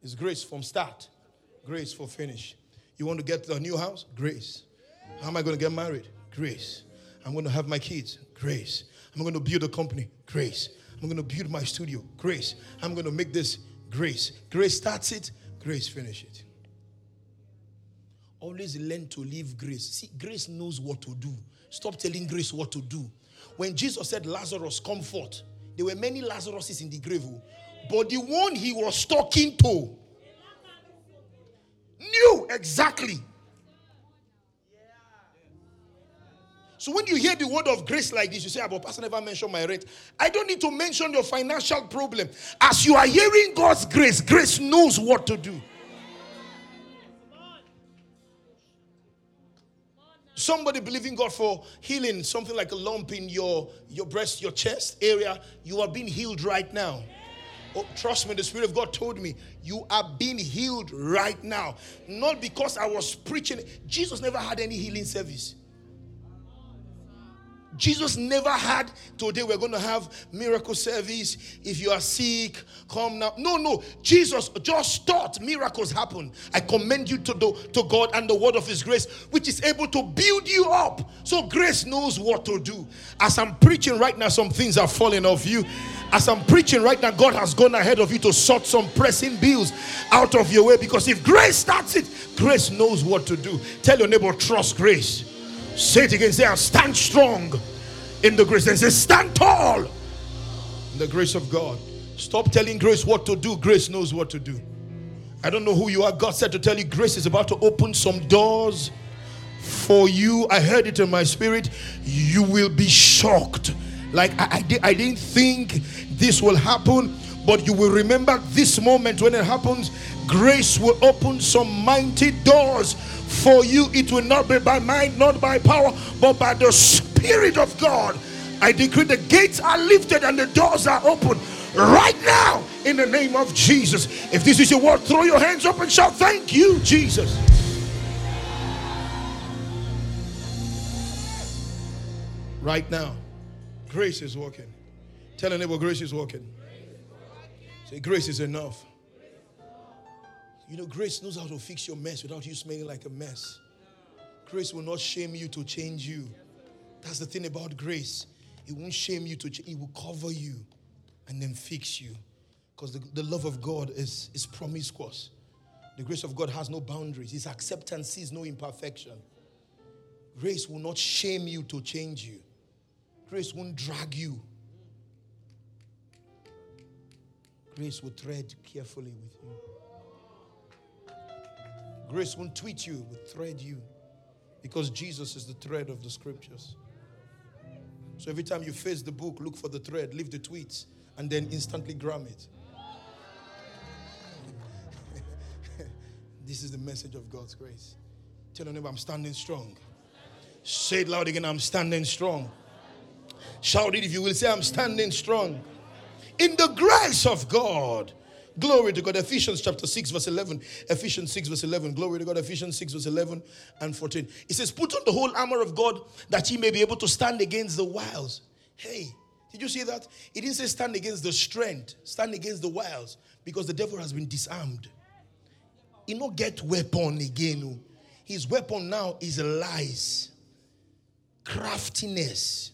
[0.02, 1.08] It's grace from start,
[1.66, 2.56] grace for finish.
[2.96, 4.07] You want to get a new house?
[4.14, 4.62] Grace.
[5.20, 6.09] How am I going to get married?
[6.35, 6.83] Grace.
[7.24, 8.18] I'm going to have my kids?
[8.35, 8.85] Grace.
[9.14, 10.09] I'm going to build a company?
[10.26, 10.70] Grace.
[11.02, 12.04] I'm going to build my studio?
[12.16, 12.54] Grace.
[12.83, 13.59] I'm going to make this
[13.90, 14.33] grace.
[14.50, 15.30] Grace starts it,
[15.62, 16.44] grace finish it.
[18.40, 19.88] Always learn to live grace.
[19.90, 21.35] See, grace knows what to do.
[21.70, 23.11] Stop telling grace what to do.
[23.57, 25.42] When Jesus said, Lazarus, come forth,
[25.76, 27.42] there were many Lazaruses in the grave, oh.
[27.90, 29.96] but the one he was talking to
[32.10, 33.20] knew exactly.
[36.84, 39.00] So when you hear the word of grace like this, you say, ah, but Pastor
[39.00, 39.86] never mentioned my rent.
[40.20, 42.28] I don't need to mention your financial problem.
[42.60, 45.58] As you are hearing God's grace, grace knows what to do.
[50.34, 54.98] Somebody believing God for healing, something like a lump in your, your breast, your chest
[55.00, 57.02] area, you are being healed right now.
[57.76, 61.76] Oh, trust me, the Spirit of God told me, you are being healed right now.
[62.06, 63.60] Not because I was preaching.
[63.87, 65.56] Jesus never had any healing service.
[67.76, 71.37] Jesus never had today we're going to have miracle service.
[71.64, 73.34] If you are sick, come now.
[73.37, 73.82] No, no.
[74.02, 76.32] Jesus just taught miracles happen.
[76.52, 79.62] I commend you to, the, to God and the word of his grace, which is
[79.62, 81.10] able to build you up.
[81.24, 82.87] So grace knows what to do.
[83.20, 85.64] As I'm preaching right now, some things are falling off you.
[86.12, 89.37] As I'm preaching right now, God has gone ahead of you to sort some pressing
[89.37, 89.72] bills
[90.12, 93.58] out of your way because if grace starts it, grace knows what to do.
[93.82, 95.34] Tell your neighbor, trust grace.
[95.76, 96.32] Say it again.
[96.32, 97.58] Say, I stand strong
[98.22, 98.66] in the grace.
[98.66, 101.78] And say, stand tall in the grace of God.
[102.16, 103.56] Stop telling grace what to do.
[103.56, 104.60] Grace knows what to do.
[105.42, 106.12] I don't know who you are.
[106.12, 108.90] God said to tell you, grace is about to open some doors
[109.60, 110.46] for you.
[110.50, 111.70] I heard it in my spirit.
[112.02, 113.74] You will be shocked.
[114.12, 115.80] Like, I, I, I didn't think
[116.12, 119.90] this will happen, but you will remember this moment when it happens.
[120.26, 122.94] Grace will open some mighty doors
[123.35, 123.88] for you.
[123.92, 128.18] It will not be by might, not by power, but by the Spirit of God.
[128.62, 131.38] I decree the gates are lifted and the doors are open
[131.75, 134.07] right now in the name of Jesus.
[134.33, 137.37] If this is your word, throw your hands up and shout, Thank you, Jesus.
[142.62, 143.14] Right now,
[143.90, 144.73] grace is working.
[145.37, 146.47] Tell a neighbor, grace is working.
[147.90, 148.83] Say, grace is enough.
[150.68, 153.59] You know, grace knows how to fix your mess without you smelling like a mess.
[154.50, 156.29] Grace will not shame you to change you.
[157.03, 158.27] That's the thing about grace.
[158.66, 160.55] It won't shame you to change, it will cover you
[161.29, 162.14] and then fix you.
[162.74, 165.31] Because the, the love of God is, is promiscuous.
[165.96, 167.31] The grace of God has no boundaries.
[167.31, 169.12] His acceptance sees no imperfection.
[170.40, 172.40] Grace will not shame you to change you.
[173.31, 174.40] Grace won't drag you.
[177.77, 179.73] Grace will tread carefully with you.
[182.08, 183.80] Grace won't tweet you, will thread you.
[184.62, 186.76] Because Jesus is the thread of the scriptures.
[188.18, 190.86] So every time you face the book, look for the thread, leave the tweets,
[191.18, 192.48] and then instantly gram it.
[196.46, 197.96] this is the message of God's grace.
[198.54, 199.76] Tell your neighbor, I'm standing strong.
[200.62, 202.50] Say it loud again, I'm standing strong.
[203.60, 205.62] Shout it if you will say, I'm standing strong.
[206.38, 208.12] In the grace of God.
[208.58, 209.16] Glory to God.
[209.16, 210.60] Ephesians chapter 6, verse 11.
[210.88, 211.94] Ephesians 6, verse 11.
[211.94, 212.38] Glory to God.
[212.38, 213.42] Ephesians 6, verse 11
[213.80, 214.28] and 14.
[214.48, 217.08] It says, Put on the whole armor of God that ye may be able to
[217.08, 218.42] stand against the wiles.
[218.76, 219.08] Hey,
[219.50, 220.06] did you see that?
[220.34, 224.12] It didn't say stand against the strength, stand against the wiles, because the devil has
[224.12, 224.88] been disarmed.
[226.06, 227.62] He not get weapon again.
[227.64, 227.78] Oh.
[228.24, 230.30] His weapon now is lies,
[231.44, 232.72] craftiness.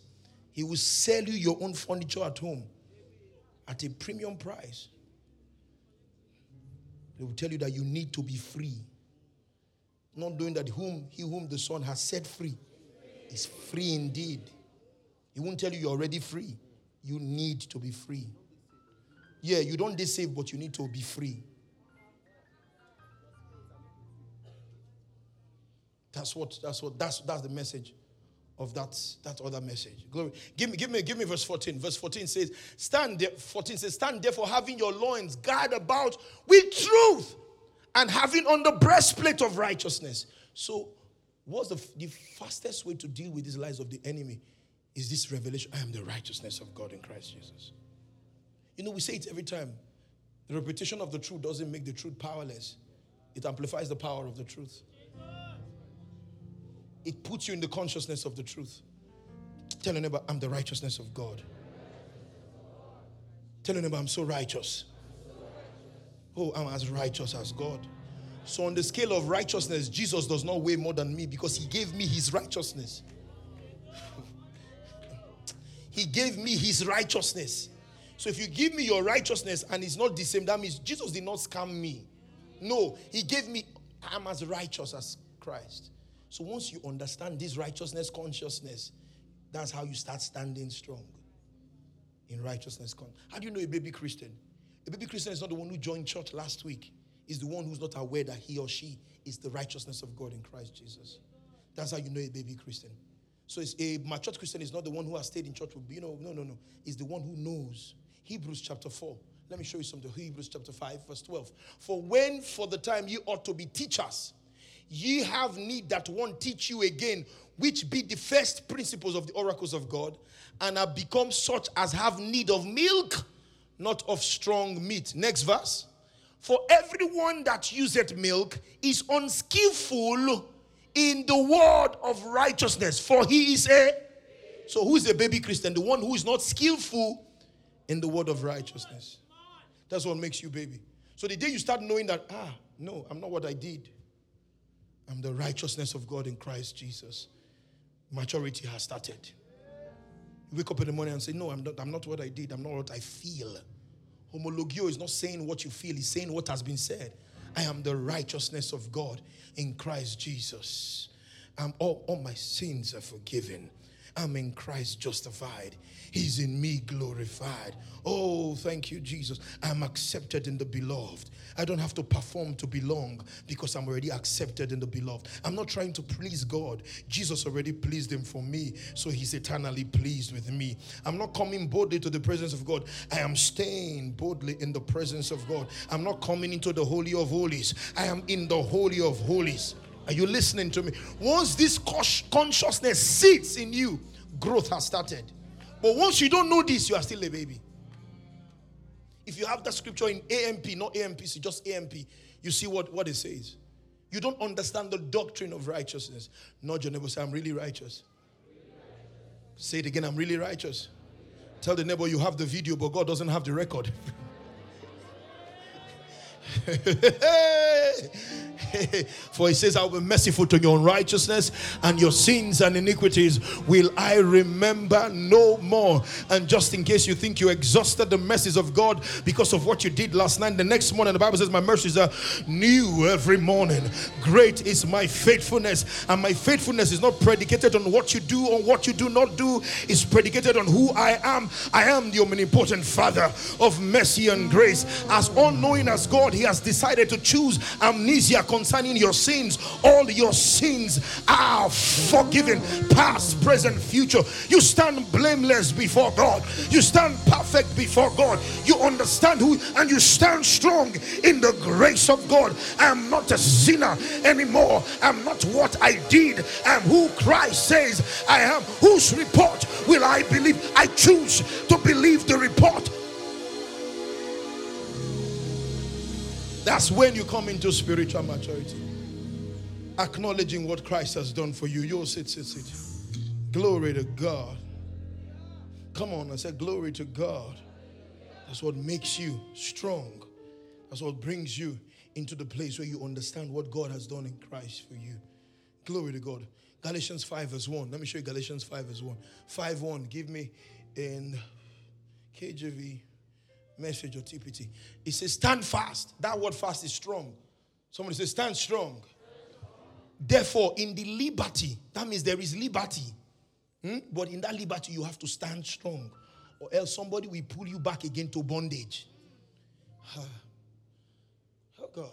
[0.53, 2.65] He will sell you your own furniture at home
[3.67, 4.89] at a premium price.
[7.21, 8.79] They will tell you that you need to be free.
[10.17, 12.57] Not doing that whom he whom the Son has set free
[13.29, 14.41] is free indeed.
[15.35, 16.57] He won't tell you you're already free.
[17.05, 18.27] You need to be free.
[19.43, 21.43] Yeah, you don't deceive, but you need to be free.
[26.13, 27.93] That's what that's what that's that's the message
[28.61, 30.05] of that, that other message.
[30.11, 30.33] Glory.
[30.57, 31.79] Give me, give me, give me verse 14.
[31.79, 36.71] Verse 14 says, Stand there, 14 says, Stand therefore having your loins girded about with
[36.77, 37.35] truth
[37.95, 40.27] and having on the breastplate of righteousness.
[40.53, 40.91] So,
[41.47, 44.43] what's the, the fastest way to deal with these lies of the enemy?
[44.95, 45.73] Is this revelation?
[45.75, 47.73] I am the righteousness of God in Christ Jesus.
[48.77, 49.73] You know, we say it every time.
[50.49, 52.77] The repetition of the truth doesn't make the truth powerless,
[53.35, 54.83] it amplifies the power of the truth.
[57.05, 58.83] It puts you in the consciousness of the truth.
[59.83, 61.43] Tell your neighbor, I'm the righteousness of God.
[63.63, 64.85] Tell your neighbor, I'm so righteous.
[66.37, 67.87] Oh, I'm as righteous as God.
[68.45, 71.67] So, on the scale of righteousness, Jesus does not weigh more than me because he
[71.67, 73.03] gave me his righteousness.
[75.91, 77.69] he gave me his righteousness.
[78.17, 81.13] So, if you give me your righteousness and it's not the same, that means Jesus
[81.13, 82.07] did not scam me.
[82.61, 83.65] No, he gave me,
[84.03, 85.91] I'm as righteous as Christ.
[86.31, 88.93] So, once you understand this righteousness consciousness,
[89.53, 91.05] that's how you start standing strong
[92.29, 92.95] in righteousness.
[93.29, 94.31] How do you know a baby Christian?
[94.87, 96.93] A baby Christian is not the one who joined church last week.
[97.29, 100.33] Is the one who's not aware that he or she is the righteousness of God
[100.33, 101.19] in Christ Jesus.
[101.77, 102.91] That's how you know a baby Christian.
[103.47, 105.73] So it's a mature Christian is not the one who has stayed in church.
[105.89, 106.59] You know, no, no, no.
[106.87, 107.95] It's the one who knows.
[108.23, 109.17] Hebrews chapter 4.
[109.49, 110.11] Let me show you something.
[110.11, 111.51] Hebrews chapter 5, verse 12.
[111.81, 114.33] For when for the time you ought to be teachers,
[114.91, 117.25] ye have need that one teach you again
[117.57, 120.17] which be the first principles of the oracles of God,
[120.63, 123.23] and are become such as have need of milk,
[123.79, 125.15] not of strong meat.
[125.15, 125.87] Next verse.
[126.41, 130.51] For everyone that useth milk is unskillful
[130.95, 133.93] in the word of righteousness, for he is a.
[134.67, 135.75] So, who is a baby Christian?
[135.75, 137.23] The one who is not skillful
[137.89, 139.19] in the word of righteousness.
[139.91, 140.81] That's what makes you baby.
[141.17, 143.91] So, the day you start knowing that, ah, no, I'm not what I did,
[145.11, 147.29] I'm the righteousness of God in Christ Jesus
[148.13, 149.31] maturity has started.
[150.51, 152.29] You wake up in the morning and say, No, I'm not, I'm not what I
[152.29, 153.57] did, I'm not what I feel.
[154.35, 157.13] Homologeo is not saying what you feel, he's saying what has been said.
[157.57, 159.21] I am the righteousness of God
[159.57, 161.09] in Christ Jesus.
[161.59, 163.71] I'm all, all my sins are forgiven.
[164.21, 165.77] I'm in Christ justified.
[166.11, 167.77] He's in me glorified.
[168.05, 169.41] Oh, thank you, Jesus.
[169.63, 171.31] I'm accepted in the beloved.
[171.57, 175.29] I don't have to perform to belong because I'm already accepted in the beloved.
[175.43, 176.83] I'm not trying to please God.
[177.09, 180.77] Jesus already pleased him for me, so he's eternally pleased with me.
[181.07, 182.85] I'm not coming boldly to the presence of God.
[183.13, 185.69] I am staying boldly in the presence of God.
[185.91, 187.75] I'm not coming into the Holy of Holies.
[187.97, 189.77] I am in the Holy of Holies.
[190.07, 190.93] Are you listening to me?
[191.21, 194.01] Once this consciousness sits in you,
[194.39, 195.25] growth has started.
[195.83, 197.61] But once you don't know this, you are still a baby.
[199.27, 201.95] If you have that scripture in AMP, not AMPC, just AMP,
[202.43, 203.57] you see what, what it says.
[204.11, 206.31] You don't understand the doctrine of righteousness.
[206.63, 208.03] Not your neighbor say, I'm really righteous.
[209.57, 210.89] Say it again, I'm really righteous.
[211.61, 213.93] Tell the neighbor you have the video, but God doesn't have the record.
[219.33, 221.51] For he says, I will be merciful to your unrighteousness
[221.83, 226.03] and your sins and iniquities will I remember no more.
[226.29, 229.83] And just in case you think you exhausted the mercies of God because of what
[229.85, 232.11] you did last night, the next morning the Bible says, My mercies are
[232.47, 233.83] new every morning.
[234.21, 236.07] Great is my faithfulness.
[236.09, 239.37] And my faithfulness is not predicated on what you do or what you do not
[239.37, 241.51] do, it's predicated on who I am.
[241.73, 245.05] I am the omnipotent Father of mercy and grace.
[245.09, 249.59] As unknowing as God, He has decided to choose amnesia concerning your sins.
[249.85, 254.23] All your sins are forgiven, past, present, future.
[254.49, 256.43] You stand blameless before God.
[256.71, 258.39] You stand perfect before God.
[258.65, 262.57] You understand who and you stand strong in the grace of God.
[262.79, 264.83] I am not a sinner anymore.
[265.03, 266.43] I'm not what I did.
[266.65, 268.63] I'm who Christ says I am.
[268.81, 270.73] Whose report will I believe?
[270.75, 272.89] I choose to believe the report
[276.65, 278.81] That's when you come into spiritual maturity.
[279.99, 281.83] Acknowledging what Christ has done for you.
[281.83, 282.73] Yo, sit, sit, sit.
[283.53, 284.57] Glory to God.
[285.95, 287.59] Come on, I said, Glory to God.
[288.47, 290.25] That's what makes you strong.
[290.89, 291.79] That's what brings you
[292.15, 295.15] into the place where you understand what God has done in Christ for you.
[295.85, 296.47] Glory to God.
[296.83, 297.91] Galatians 5 verse 1.
[297.91, 299.17] Let me show you Galatians 5 verse 1.
[299.47, 300.05] 5 1.
[300.05, 300.51] Give me
[300.97, 301.39] in
[302.41, 303.01] KJV
[303.81, 304.69] message or TPT.
[305.05, 306.15] It says, stand fast.
[306.21, 307.35] That word fast is strong.
[307.91, 309.03] Somebody says, stand strong.
[310.21, 313.15] Therefore, in the liberty, that means there is liberty.
[313.83, 313.99] Hmm?
[314.13, 316.11] But in that liberty, you have to stand strong.
[316.61, 319.07] Or else somebody will pull you back again to bondage.
[320.19, 322.11] oh, God.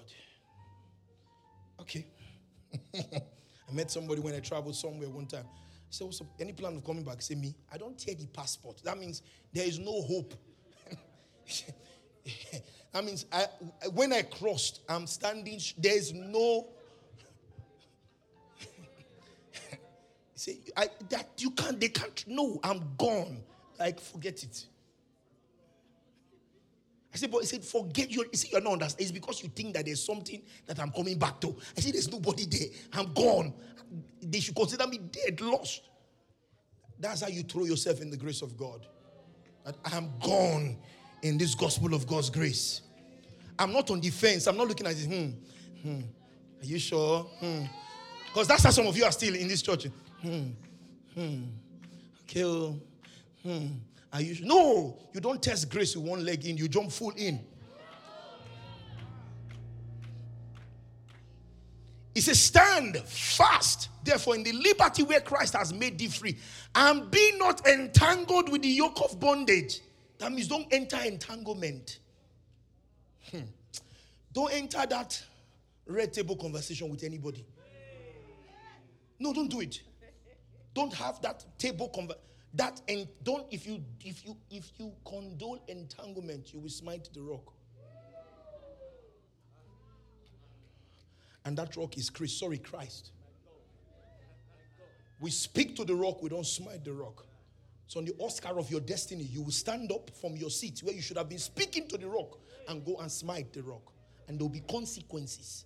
[1.82, 2.06] Okay.
[2.96, 5.46] I met somebody when I traveled somewhere one time.
[5.46, 6.28] I said, What's up?
[6.40, 7.22] Any plan of coming back?
[7.22, 8.82] Say, Me, I don't tear the passport.
[8.84, 9.22] That means
[9.54, 10.34] there is no hope.
[12.94, 13.46] that mean, I,
[13.94, 16.68] when I crossed, I'm standing, there's no.
[20.36, 23.42] say, I, that you can't, they can't, no, I'm gone.
[23.80, 24.66] Like, forget it.
[27.14, 28.26] I said, but he said, forget you.
[28.30, 29.06] He said, you're not understanding.
[29.06, 31.56] It's because you think that there's something that I'm coming back to.
[31.76, 32.68] I said, there's nobody there.
[32.94, 33.54] I'm gone.
[34.22, 35.82] They should consider me dead, lost.
[37.00, 38.86] That's how you throw yourself in the grace of God.
[39.66, 40.78] That I am gone
[41.28, 42.82] in this gospel of God's grace.
[43.60, 44.48] I'm not on defense.
[44.48, 45.06] I'm not looking at it.
[45.06, 46.02] Hmm, hmm.
[46.62, 47.24] Are you sure?
[47.40, 47.64] Hmm.
[48.28, 49.88] Because that's how some of you are still in this church.
[50.22, 50.50] Hmm.
[51.14, 51.44] Hmm.
[52.24, 52.44] Okay.
[52.44, 52.80] Oh.
[53.44, 53.68] Hmm.
[54.14, 54.46] Are you sure?
[54.46, 57.40] No, you don't test grace with one leg in, you jump full in.
[62.14, 66.38] He says, Stand fast, therefore, in the liberty where Christ has made thee free,
[66.74, 69.82] and be not entangled with the yoke of bondage.
[70.20, 72.00] That means don't enter entanglement.
[73.32, 73.42] Hmm.
[74.34, 75.22] Don't enter that
[75.86, 77.46] red table conversation with anybody.
[79.20, 79.82] No, don't do it.
[80.74, 82.24] Don't have that table conversation.
[82.54, 87.22] That and don't if you if you if you condole entanglement, you will smite the
[87.22, 87.54] rock.
[91.46, 92.40] And that rock is Christ.
[92.40, 93.12] Sorry, Christ.
[95.20, 97.27] We speak to the rock, we don't smite the rock.
[97.88, 100.94] So on the Oscar of your destiny, you will stand up from your seat where
[100.94, 103.94] you should have been speaking to the rock and go and smite the rock.
[104.28, 105.64] And there will be consequences.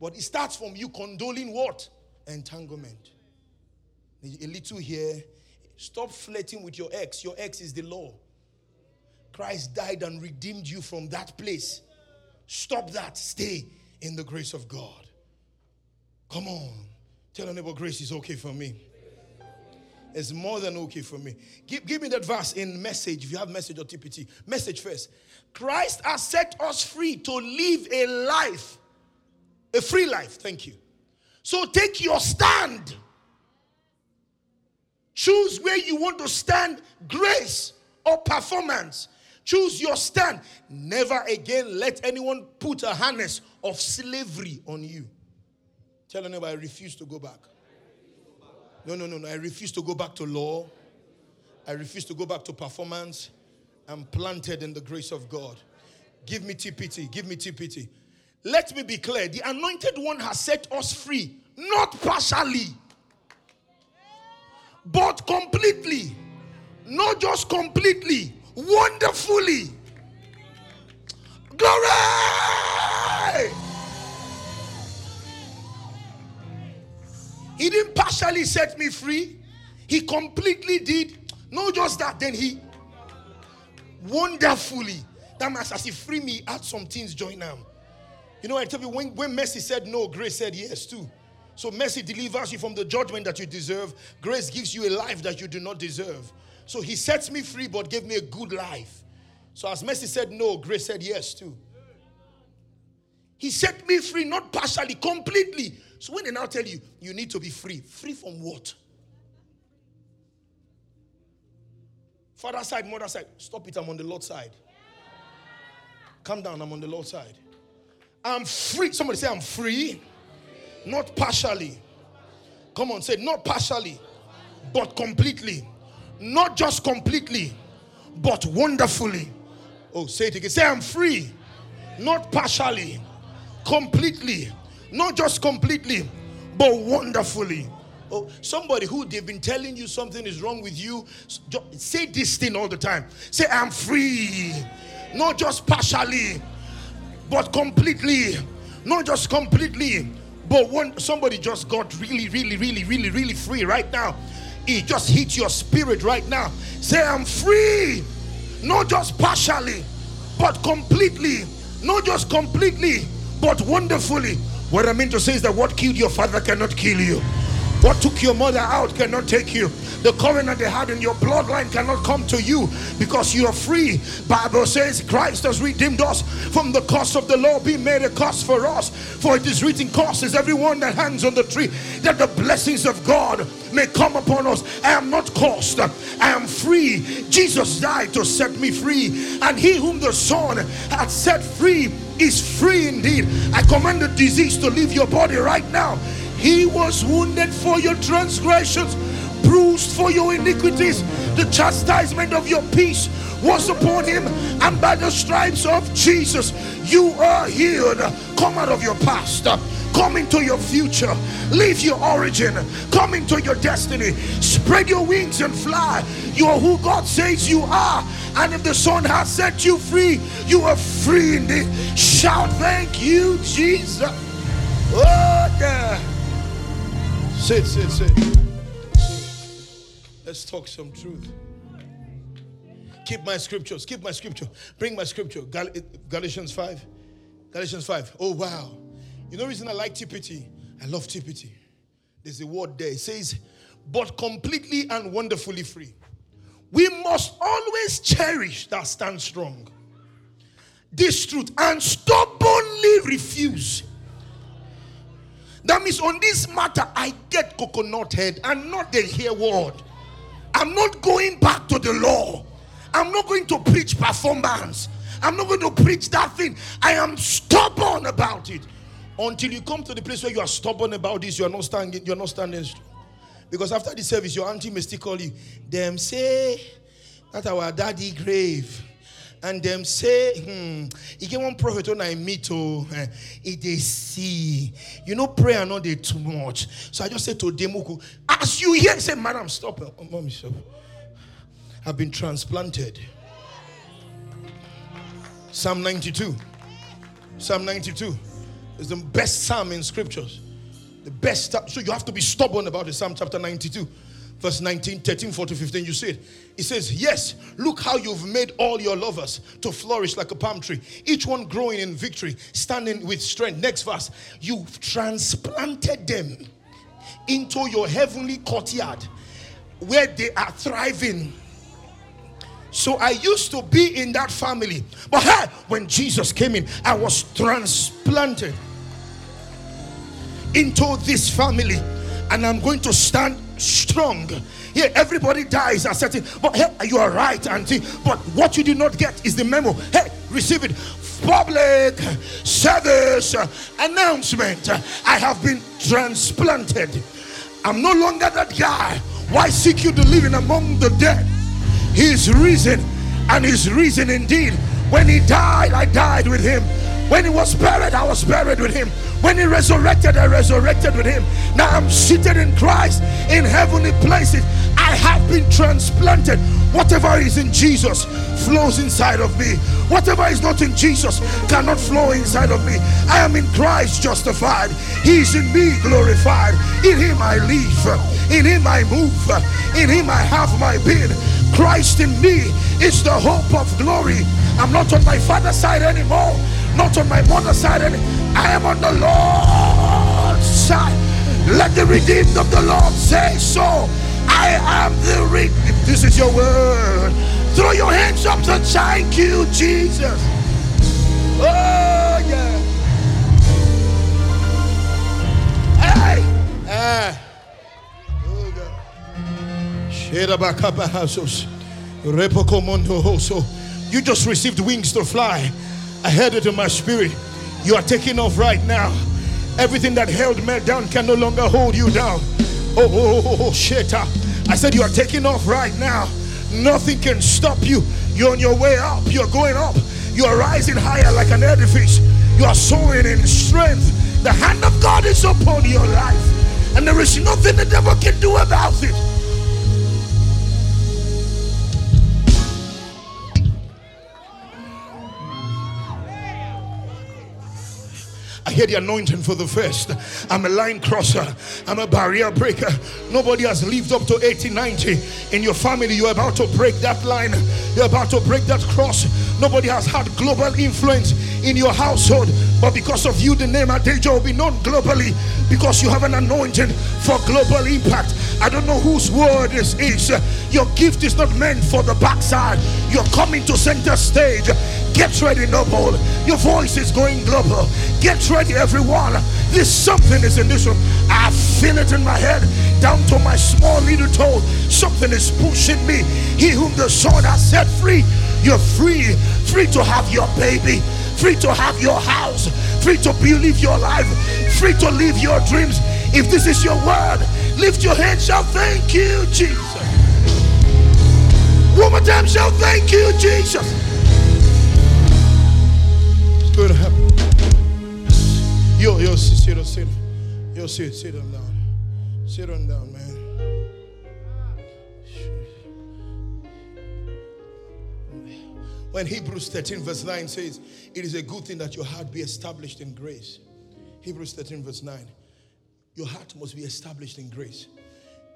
[0.00, 1.88] But it starts from you condoling what?
[2.28, 3.10] Entanglement.
[4.22, 5.24] A little here.
[5.76, 7.24] Stop flirting with your ex.
[7.24, 8.14] Your ex is the law.
[9.32, 11.82] Christ died and redeemed you from that place.
[12.46, 13.18] Stop that.
[13.18, 13.66] Stay
[14.00, 15.05] in the grace of God.
[16.30, 16.72] Come on.
[17.34, 18.74] Tell your neighbor, grace is okay for me.
[20.14, 21.36] It's more than okay for me.
[21.66, 23.24] Give, give me that verse in message.
[23.24, 25.10] If you have message or TPT, message first.
[25.52, 28.78] Christ has set us free to live a life
[29.76, 30.36] a free life.
[30.36, 30.74] Thank you.
[31.42, 32.96] So take your stand.
[35.14, 37.72] Choose where you want to stand grace
[38.04, 39.08] or performance.
[39.44, 40.40] Choose your stand.
[40.68, 45.08] Never again let anyone put a harness of slavery on you.
[46.08, 47.40] Tell them, I refuse to go back.
[48.84, 49.28] No, no, no, no.
[49.28, 50.66] I refuse to go back to law.
[51.66, 53.30] I refuse to go back to performance.
[53.88, 55.56] I'm planted in the grace of God.
[56.24, 57.10] Give me TPT.
[57.10, 57.88] Give me TPT.
[58.44, 62.68] Let me be clear the anointed one has set us free, not partially,
[64.84, 66.14] but completely.
[66.86, 69.70] Not just completely, wonderfully.
[71.56, 72.65] Glory!
[77.56, 79.38] He didn't partially set me free,
[79.86, 81.18] he completely did.
[81.50, 82.60] Not just that, then he
[84.08, 84.96] wonderfully.
[85.38, 87.58] That means as he free me, add some things join them.
[88.42, 91.08] You know, I tell you, when, when mercy said no, grace said yes too.
[91.54, 93.94] So mercy delivers you from the judgment that you deserve.
[94.20, 96.30] Grace gives you a life that you do not deserve.
[96.66, 99.02] So he sets me free, but gave me a good life.
[99.54, 101.56] So as mercy said no, grace said yes too.
[103.38, 105.76] He set me free, not partially, completely.
[105.98, 108.74] So when they now tell you, you need to be free, free from what?
[112.34, 114.50] Father side, mother side, stop it, I'm on the Lord's side.
[116.22, 117.34] Come down, I'm on the Lord's side.
[118.24, 118.92] I'm free.
[118.92, 120.02] Somebody say, I'm free.
[120.84, 121.78] Not partially.
[122.74, 124.00] Come on, say, not partially,
[124.74, 125.66] but completely.
[126.18, 127.54] Not just completely,
[128.16, 129.30] but wonderfully.
[129.94, 130.50] Oh, say it again.
[130.50, 131.30] Say, I'm free.
[131.98, 133.00] Not partially,
[133.64, 134.52] completely.
[134.92, 136.08] Not just completely,
[136.56, 137.68] but wonderfully.
[138.10, 141.04] Oh, somebody who they've been telling you something is wrong with you,
[141.72, 143.06] say this thing all the time.
[143.30, 144.52] Say, I'm free.
[145.14, 146.40] Not just partially,
[147.28, 148.36] but completely.
[148.84, 150.08] Not just completely,
[150.48, 154.14] but when somebody just got really, really, really, really, really free right now.
[154.68, 156.50] It just hit your spirit right now.
[156.80, 158.04] Say, I'm free.
[158.62, 159.84] Not just partially,
[160.38, 161.44] but completely.
[161.82, 163.06] Not just completely,
[163.40, 164.38] but wonderfully.
[164.70, 167.22] What I mean to say is that what killed your father cannot kill you.
[167.82, 169.70] What took your mother out cannot take you.
[170.02, 172.68] The covenant they had in your bloodline cannot come to you
[172.98, 174.00] because you are free.
[174.28, 176.22] Bible says Christ has redeemed us
[176.52, 178.88] from the curse of the law, being made a curse for us.
[178.88, 181.70] For it is written, "Curses everyone that hangs on the tree,
[182.02, 185.78] that the blessings of God may come upon us." I am not cursed.
[185.80, 187.24] I am free.
[187.30, 192.40] Jesus died to set me free, and he whom the Son had set free is
[192.40, 193.28] free indeed.
[193.52, 195.98] I command the disease to leave your body right now.
[196.36, 198.94] He was wounded for your transgressions,
[199.42, 201.02] bruised for your iniquities.
[201.36, 203.08] The chastisement of your peace
[203.42, 204.26] was upon him,
[204.62, 206.52] and by the stripes of Jesus,
[206.90, 207.98] you are healed.
[208.36, 209.46] Come out of your past.
[209.96, 211.14] Come into your future.
[211.50, 212.54] Leave your origin.
[212.90, 214.12] Come into your destiny.
[214.42, 216.04] Spread your wings and fly.
[216.34, 218.04] You are who God says you are.
[218.36, 221.66] And if the Son has set you free, you are free indeed.
[221.98, 224.10] Shout, Thank you, Jesus.
[224.92, 226.15] Oh, yeah.
[227.46, 228.10] Sit, sit, sit.
[230.24, 231.28] Let's talk some truth.
[233.04, 233.86] Keep my scriptures.
[233.86, 234.48] Keep my scripture.
[234.80, 235.42] Bring my scripture.
[235.42, 235.70] Gal-
[236.08, 236.84] Galatians 5.
[237.52, 238.16] Galatians 5.
[238.18, 238.76] Oh, wow.
[239.30, 240.48] You know reason I like TPT?
[240.82, 241.50] I love TPT.
[242.24, 242.88] There's a word there.
[242.88, 243.38] It says,
[243.92, 245.94] but completely and wonderfully free.
[246.72, 249.68] We must always cherish that stand strong.
[250.90, 253.84] This truth and stubbornly refuse.
[255.66, 259.74] That means on this matter, I get coconut head and not the hear word.
[260.54, 262.44] I'm not going back to the law.
[262.94, 264.88] I'm not going to preach performance.
[265.22, 266.56] I'm not going to preach that thing.
[266.82, 268.62] I am stubborn about it.
[269.18, 271.64] Until you come to the place where you are stubborn about this, you are not
[271.64, 272.64] standing, you're not standing.
[273.50, 275.32] Because after the service, your auntie may still call you.
[275.68, 276.60] Them say
[277.32, 278.82] that our daddy grave.
[279.46, 280.88] And them say, hmm,
[281.20, 283.06] he get one prophet when I meet oh, eh,
[283.44, 284.72] it they see.
[285.06, 286.66] You know, prayer not they too much.
[286.92, 289.80] So I just say to Demuku, as you hear, say, Madam, stop.
[289.80, 290.50] Oh, mommy, stop.
[291.86, 292.98] I've been transplanted.
[295.52, 296.34] Psalm 92.
[297.38, 298.18] Psalm 92
[298.80, 300.40] is the best psalm in scriptures.
[301.04, 301.52] The best.
[301.68, 302.94] So you have to be stubborn about it.
[302.94, 303.86] Psalm chapter 92,
[304.38, 305.84] verse 19, 13, 14, 15.
[305.84, 306.22] You see it.
[306.56, 310.60] It says, Yes, look how you've made all your lovers to flourish like a palm
[310.60, 313.60] tree, each one growing in victory, standing with strength.
[313.60, 314.10] Next verse.
[314.40, 316.36] You've transplanted them
[317.28, 319.06] into your heavenly courtyard
[319.80, 321.32] where they are thriving
[322.76, 324.84] so I used to be in that family.
[325.10, 328.52] But hey, when Jesus came in, I was transplanted
[330.52, 331.78] into this family.
[332.30, 334.28] And I'm going to stand strong.
[334.74, 336.24] Here, everybody dies at certain.
[336.40, 337.80] But hey, you are right, Auntie.
[338.04, 339.72] But what you did not get is the memo.
[339.92, 340.72] Hey, receive it.
[341.22, 341.98] Public
[342.44, 343.34] service
[343.78, 344.68] announcement.
[344.68, 347.02] I have been transplanted.
[347.64, 348.98] I'm no longer that guy.
[349.30, 351.26] Why seek you the living among the dead?
[351.94, 352.80] He is risen
[353.30, 354.52] and he's risen indeed.
[354.90, 356.62] When he died, I died with him.
[357.08, 358.88] When he was buried, I was buried with him.
[359.22, 361.24] When he resurrected, I resurrected with him.
[361.56, 364.44] Now I'm seated in Christ in heavenly places.
[364.76, 366.38] I have been transplanted.
[366.72, 368.04] Whatever is in Jesus
[368.44, 369.56] flows inside of me.
[369.88, 372.76] Whatever is not in Jesus cannot flow inside of me.
[373.08, 374.70] I am in Christ justified.
[375.02, 376.54] He is in me glorified.
[376.84, 378.30] In him I live.
[378.30, 379.14] In him I move.
[379.76, 381.10] In him I have my being.
[381.54, 382.50] Christ in me
[382.82, 384.18] is the hope of glory.
[384.58, 386.32] I'm not on my father's side anymore,
[386.76, 388.06] not on my mother's side anymore.
[388.36, 390.96] I am on the Lord's side.
[391.48, 393.88] Let the redeemed of the Lord say so.
[394.28, 395.86] I am the redeemed.
[395.86, 397.12] This is your word,
[397.54, 400.20] throw your hands up to thank you, Jesus.
[401.38, 402.58] Oh, yeah.
[405.78, 406.22] Hey.
[406.68, 407.18] Ah.
[408.26, 408.66] Oh, hey.
[413.90, 415.50] You just received wings to fly.
[416.06, 417.10] I heard it in my spirit.
[417.64, 418.94] You are taking off right now.
[419.58, 422.20] Everything that held me down can no longer hold you down.
[422.76, 423.92] Oh, oh, oh, oh, oh shit.
[423.92, 424.08] Ah.
[424.48, 426.08] I said you are taking off right now.
[426.52, 427.82] Nothing can stop you.
[428.14, 429.02] You're on your way up.
[429.06, 429.74] You're going up.
[430.12, 431.98] You are rising higher like an edifice.
[432.38, 434.22] You are soaring in strength.
[434.22, 436.76] The hand of God is upon your life.
[436.76, 438.94] And there is nothing the devil can do about it.
[448.46, 449.90] I hear the anointing for the first.
[450.30, 451.26] I'm a line crosser.
[451.66, 452.70] I'm a barrier breaker.
[453.10, 455.00] Nobody has lived up to 80, 90.
[455.32, 457.34] In your family, you're about to break that line.
[457.74, 459.06] You're about to break that cross.
[459.40, 461.12] Nobody has had global influence
[461.46, 462.28] in your household.
[462.60, 465.14] But because of you, the name Adejo will be known globally
[465.48, 466.70] because you have an anointing
[467.04, 468.14] for global impact.
[468.40, 470.10] I don't know whose word this is.
[470.52, 472.58] Your gift is not meant for the backside.
[472.90, 474.46] You're coming to center stage.
[474.92, 475.96] Get ready, Noble.
[476.26, 477.68] Your voice is going global.
[478.00, 479.12] Get ready, everyone.
[479.50, 480.76] This something is in this room.
[481.10, 481.30] I
[481.60, 482.42] feel it in my head,
[482.80, 484.40] down to my small little toe.
[484.68, 486.02] Something is pushing me.
[486.36, 488.04] He whom the Son has set free,
[488.42, 489.14] you're free.
[489.46, 490.82] Free to have your baby,
[491.18, 492.48] free to have your house,
[492.84, 494.06] free to believe your life,
[494.58, 495.78] free to live your dreams.
[496.14, 497.18] If this is your word,
[497.58, 499.74] lift your hands, shout, Thank you, Jesus.
[501.76, 503.66] One more time, shout, Thank you, Jesus.
[506.40, 507.06] It's going to happen.
[508.78, 509.86] Yo, yo, sit.
[510.54, 510.94] You'll sit.
[510.94, 511.54] Sit them down.
[512.26, 513.85] Sit them down, man.
[518.96, 520.58] When Hebrews 13, verse 9 says,
[520.94, 523.40] It is a good thing that your heart be established in grace.
[524.00, 524.98] Hebrews 13, verse 9.
[525.96, 527.66] Your heart must be established in grace.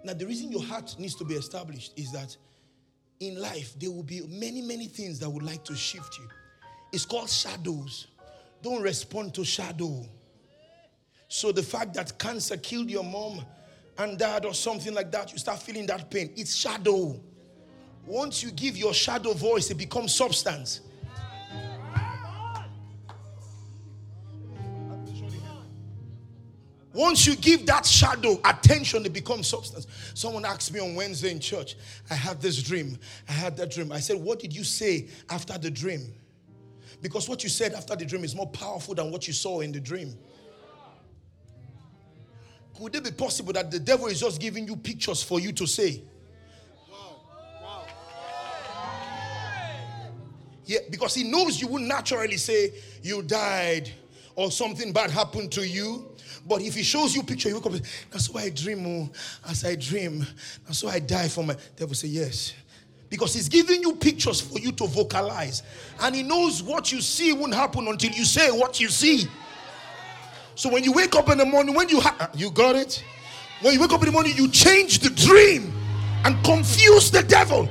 [0.05, 2.37] Now, the reason your heart needs to be established is that
[3.21, 6.29] in life there will be many, many things that would like to shift you.
[6.93, 8.09] It's called shadows.
[8.61, 10.05] Don't respond to shadow.
[11.29, 13.47] So the fact that cancer killed your mom
[13.97, 16.35] and dad or something like that, you start feeling that pain.
[16.37, 17.19] It's shadow.
[18.07, 20.81] Once you give your shadow voice, it becomes substance.
[26.93, 29.87] Once you give that shadow attention, it becomes substance.
[30.15, 31.77] Someone asked me on Wednesday in church,
[32.11, 32.99] I had this dream.
[33.29, 33.93] I had that dream.
[33.93, 36.13] I said, What did you say after the dream?
[37.01, 39.73] Because what you said after the dream is more powerful than what you saw in
[39.73, 40.15] the dream.
[42.77, 45.67] Could it be possible that the devil is just giving you pictures for you to
[45.67, 46.03] say?
[50.71, 53.91] Yeah, because he knows you will naturally say you died
[54.37, 56.07] or something bad happened to you.
[56.47, 57.73] But if he shows you picture, you wake up,
[58.09, 58.87] that's why I dream.
[58.87, 59.11] Oh,
[59.49, 60.25] as I dream,
[60.65, 61.93] that's why I die for my devil.
[61.97, 62.55] Say yes,
[63.09, 65.65] because he's giving you pictures for you to vocalize,
[66.03, 69.27] and he knows what you see won't happen until you say what you see.
[70.55, 73.03] So when you wake up in the morning, when you ha- uh, you got it,
[73.61, 75.75] when you wake up in the morning, you change the dream
[76.25, 77.69] and confuse the devil.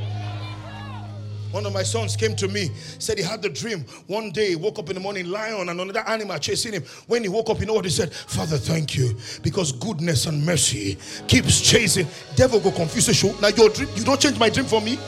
[1.52, 2.70] One of my sons came to me,
[3.00, 3.86] said he had the dream.
[4.08, 6.84] One day, he woke up in the morning, lion and another animal chasing him.
[7.08, 8.14] When he woke up, you know what he said?
[8.14, 10.98] Father, thank you, because goodness and mercy
[11.28, 12.08] keeps chasing.
[12.36, 13.34] Devil go confuse show.
[13.42, 15.00] Now your dream, you don't change my dream for me.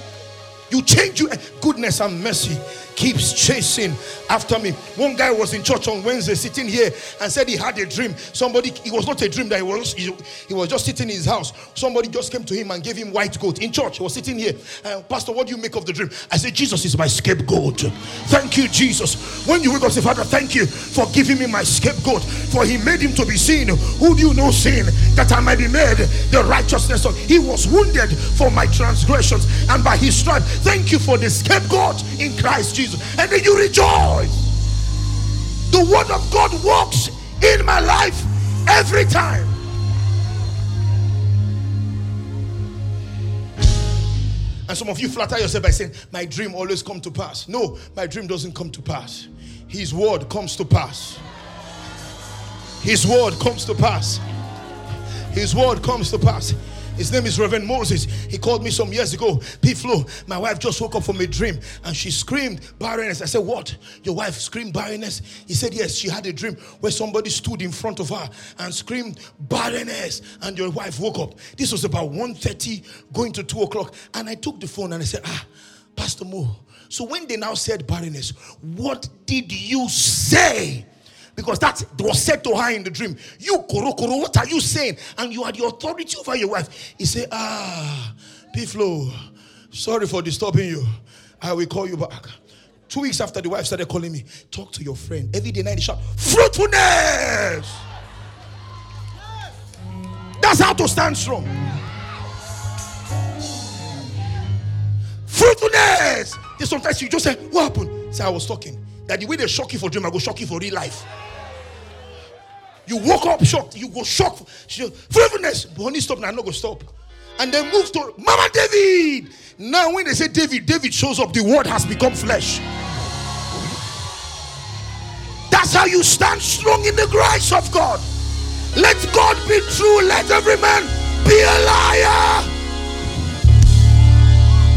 [0.71, 1.29] You change you
[1.61, 2.57] goodness and mercy
[2.95, 3.93] keeps chasing
[4.29, 4.71] after me.
[4.95, 6.91] One guy was in church on Wednesday sitting here
[7.21, 8.15] and said he had a dream.
[8.15, 10.13] Somebody, it was not a dream that he was, he,
[10.47, 11.53] he was just sitting in his house.
[11.73, 13.97] Somebody just came to him and gave him white goat in church.
[13.97, 14.53] He was sitting here.
[14.85, 16.09] Uh, Pastor, what do you make of the dream?
[16.31, 17.81] I said, Jesus is my scapegoat.
[18.27, 19.47] Thank you, Jesus.
[19.47, 22.23] When you wake up, say, Father, thank you for giving me my scapegoat.
[22.23, 23.69] For he made him to be seen.
[23.69, 24.85] Who do you know sin?
[25.15, 25.97] That I might be made
[26.31, 27.17] the righteousness of.
[27.17, 32.03] He was wounded for my transgressions, and by his stripe, thank you for the scapegoat
[32.19, 33.01] in Christ Jesus.
[33.17, 34.49] And then you rejoice.
[35.71, 37.09] The word of God works
[37.43, 38.23] in my life
[38.67, 39.47] every time.
[44.71, 47.49] And some of you flatter yourself by saying, My dream always come to pass.
[47.49, 49.27] No, my dream doesn't come to pass.
[49.67, 51.19] His word comes to pass.
[52.81, 54.21] His word comes to pass.
[55.31, 56.53] His word comes to pass.
[56.97, 58.03] His name is Reverend Moses.
[58.05, 59.41] He called me some years ago.
[59.61, 63.21] P Flo, my wife just woke up from a dream and she screamed barrenness.
[63.21, 63.75] I said, What?
[64.03, 65.21] Your wife screamed barrenness?
[65.47, 68.29] He said, Yes, she had a dream where somebody stood in front of her
[68.59, 70.21] and screamed barrenness.
[70.41, 71.39] And your wife woke up.
[71.57, 73.95] This was about 1:30 going to 2 o'clock.
[74.13, 75.45] And I took the phone and I said, Ah,
[75.95, 76.55] Pastor Mo.
[76.89, 78.31] So when they now said barrenness,
[78.61, 80.85] what did you say?
[81.41, 83.17] Because that was said to her in the dream.
[83.39, 84.97] You, Koro Koro, what are you saying?
[85.17, 86.93] And you had the authority over your wife.
[86.99, 88.13] He said, Ah,
[88.53, 89.09] P Flo,
[89.71, 90.85] sorry for disturbing you.
[91.41, 92.27] I will call you back.
[92.87, 95.35] Two weeks after the wife started calling me, talk to your friend.
[95.35, 97.67] Every day night he shout, fruitfulness.
[100.43, 101.43] That's how to stand strong.
[105.25, 106.37] Fruitfulness.
[106.59, 108.13] Sometimes you just say, What happened?
[108.13, 108.77] Say, I was talking.
[109.07, 111.03] That the way they shock you for dream, I go shock you for real life.
[112.87, 113.77] You woke up shocked.
[113.77, 114.49] You go shocked.
[114.49, 115.65] Fruitfulness.
[115.65, 116.27] But honey, stop now.
[116.27, 116.83] I'm not going to stop.
[117.39, 119.31] And then move to Mama David.
[119.57, 121.33] Now, when they say David, David shows up.
[121.33, 122.59] The word has become flesh.
[125.51, 127.99] That's how you stand strong in the grace of God.
[128.75, 130.01] Let God be true.
[130.03, 130.83] Let every man
[131.27, 132.43] be a liar.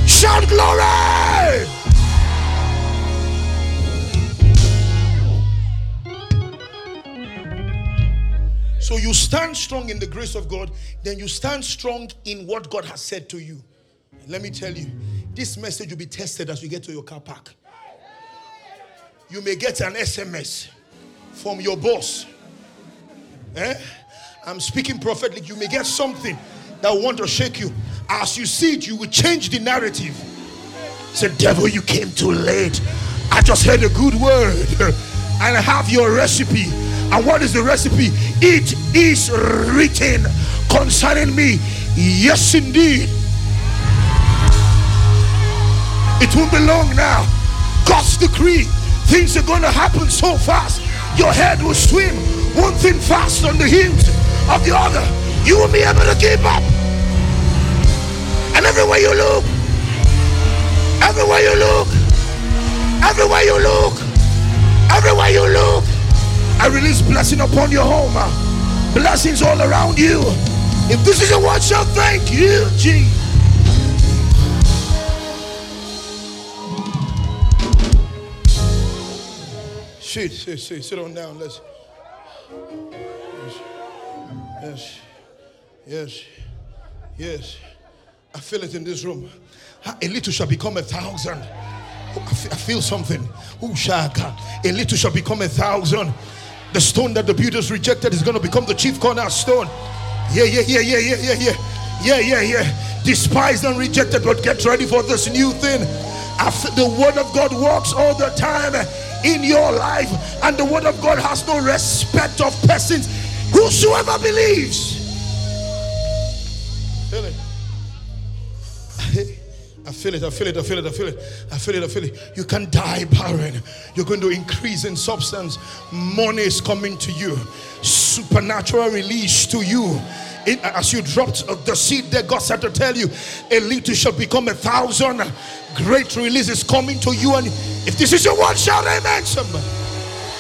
[0.07, 1.84] Shout glory.
[8.85, 10.70] So you stand strong in the grace of God,
[11.03, 13.59] then you stand strong in what God has said to you.
[14.20, 14.91] And let me tell you,
[15.32, 17.55] this message will be tested as you get to your car park.
[19.30, 20.68] You may get an SMS
[21.32, 22.26] from your boss.
[23.57, 23.74] Eh?
[24.47, 25.47] I'm speaking prophetically.
[25.47, 26.37] You may get something
[26.82, 27.72] that will want to shake you.
[28.11, 30.14] As you see it, you will change the narrative.
[31.14, 32.82] Say, devil, you came too late.
[33.32, 34.66] I just heard a good word
[35.41, 36.66] and I have your recipe.
[37.15, 38.11] And what is the recipe?
[38.43, 40.27] It is written
[40.69, 41.61] concerning me.
[41.95, 43.09] Yes, indeed.
[46.21, 47.23] It won't be long now.
[47.87, 48.65] God's decree.
[49.07, 50.83] Things are going to happen so fast.
[51.17, 52.17] Your head will swim
[52.57, 54.09] one thing fast on the heels
[54.51, 55.03] of the other,
[55.45, 56.62] you will be able to keep up.
[58.59, 59.45] And everywhere you look,
[61.03, 61.89] everywhere you look,
[63.07, 63.95] everywhere you look,
[64.91, 65.85] everywhere you look,
[66.61, 68.15] I release blessing upon your home.
[68.95, 70.23] Blessings all around you.
[70.91, 73.23] If this is a word, shall thank you, Jesus.
[80.01, 81.39] Sit, sit, sit, sit on down.
[81.39, 81.61] Let's.
[84.63, 84.99] Yes,
[85.87, 86.23] yes,
[87.19, 87.57] yes.
[88.35, 89.29] I feel it in this room.
[89.85, 91.43] A little shall become a thousand.
[92.17, 93.29] I feel something.
[93.61, 96.15] A little shall become a thousand.
[96.75, 99.68] The stone that the builders rejected is going to become the chief cornerstone.
[100.33, 101.75] Yeah, yeah, yeah, yeah, yeah, yeah, yeah.
[102.03, 103.03] Yeah, yeah, yeah.
[103.05, 105.83] Despised and rejected, but get ready for this new thing.
[106.41, 108.75] After the word of God works all the time
[109.25, 110.11] in your life,
[110.43, 113.07] and the word of God has no respect of persons.
[113.53, 114.99] Whosoever believes.
[117.09, 117.43] Feel it.
[119.87, 121.18] I feel it, I feel it, I feel it, I feel it,
[121.53, 122.32] I feel it, I feel it.
[122.37, 123.61] You can die barren.
[123.95, 125.59] You're going to increase in substance.
[125.93, 127.37] Money is coming to you.
[127.82, 130.01] Supernatural release to you.
[130.47, 133.09] It, as you dropped the seed that God said to tell you,
[133.51, 135.22] a little shall become a thousand.
[135.74, 137.35] Great release is coming to you.
[137.35, 139.64] And if this is your word, shout amen, somebody.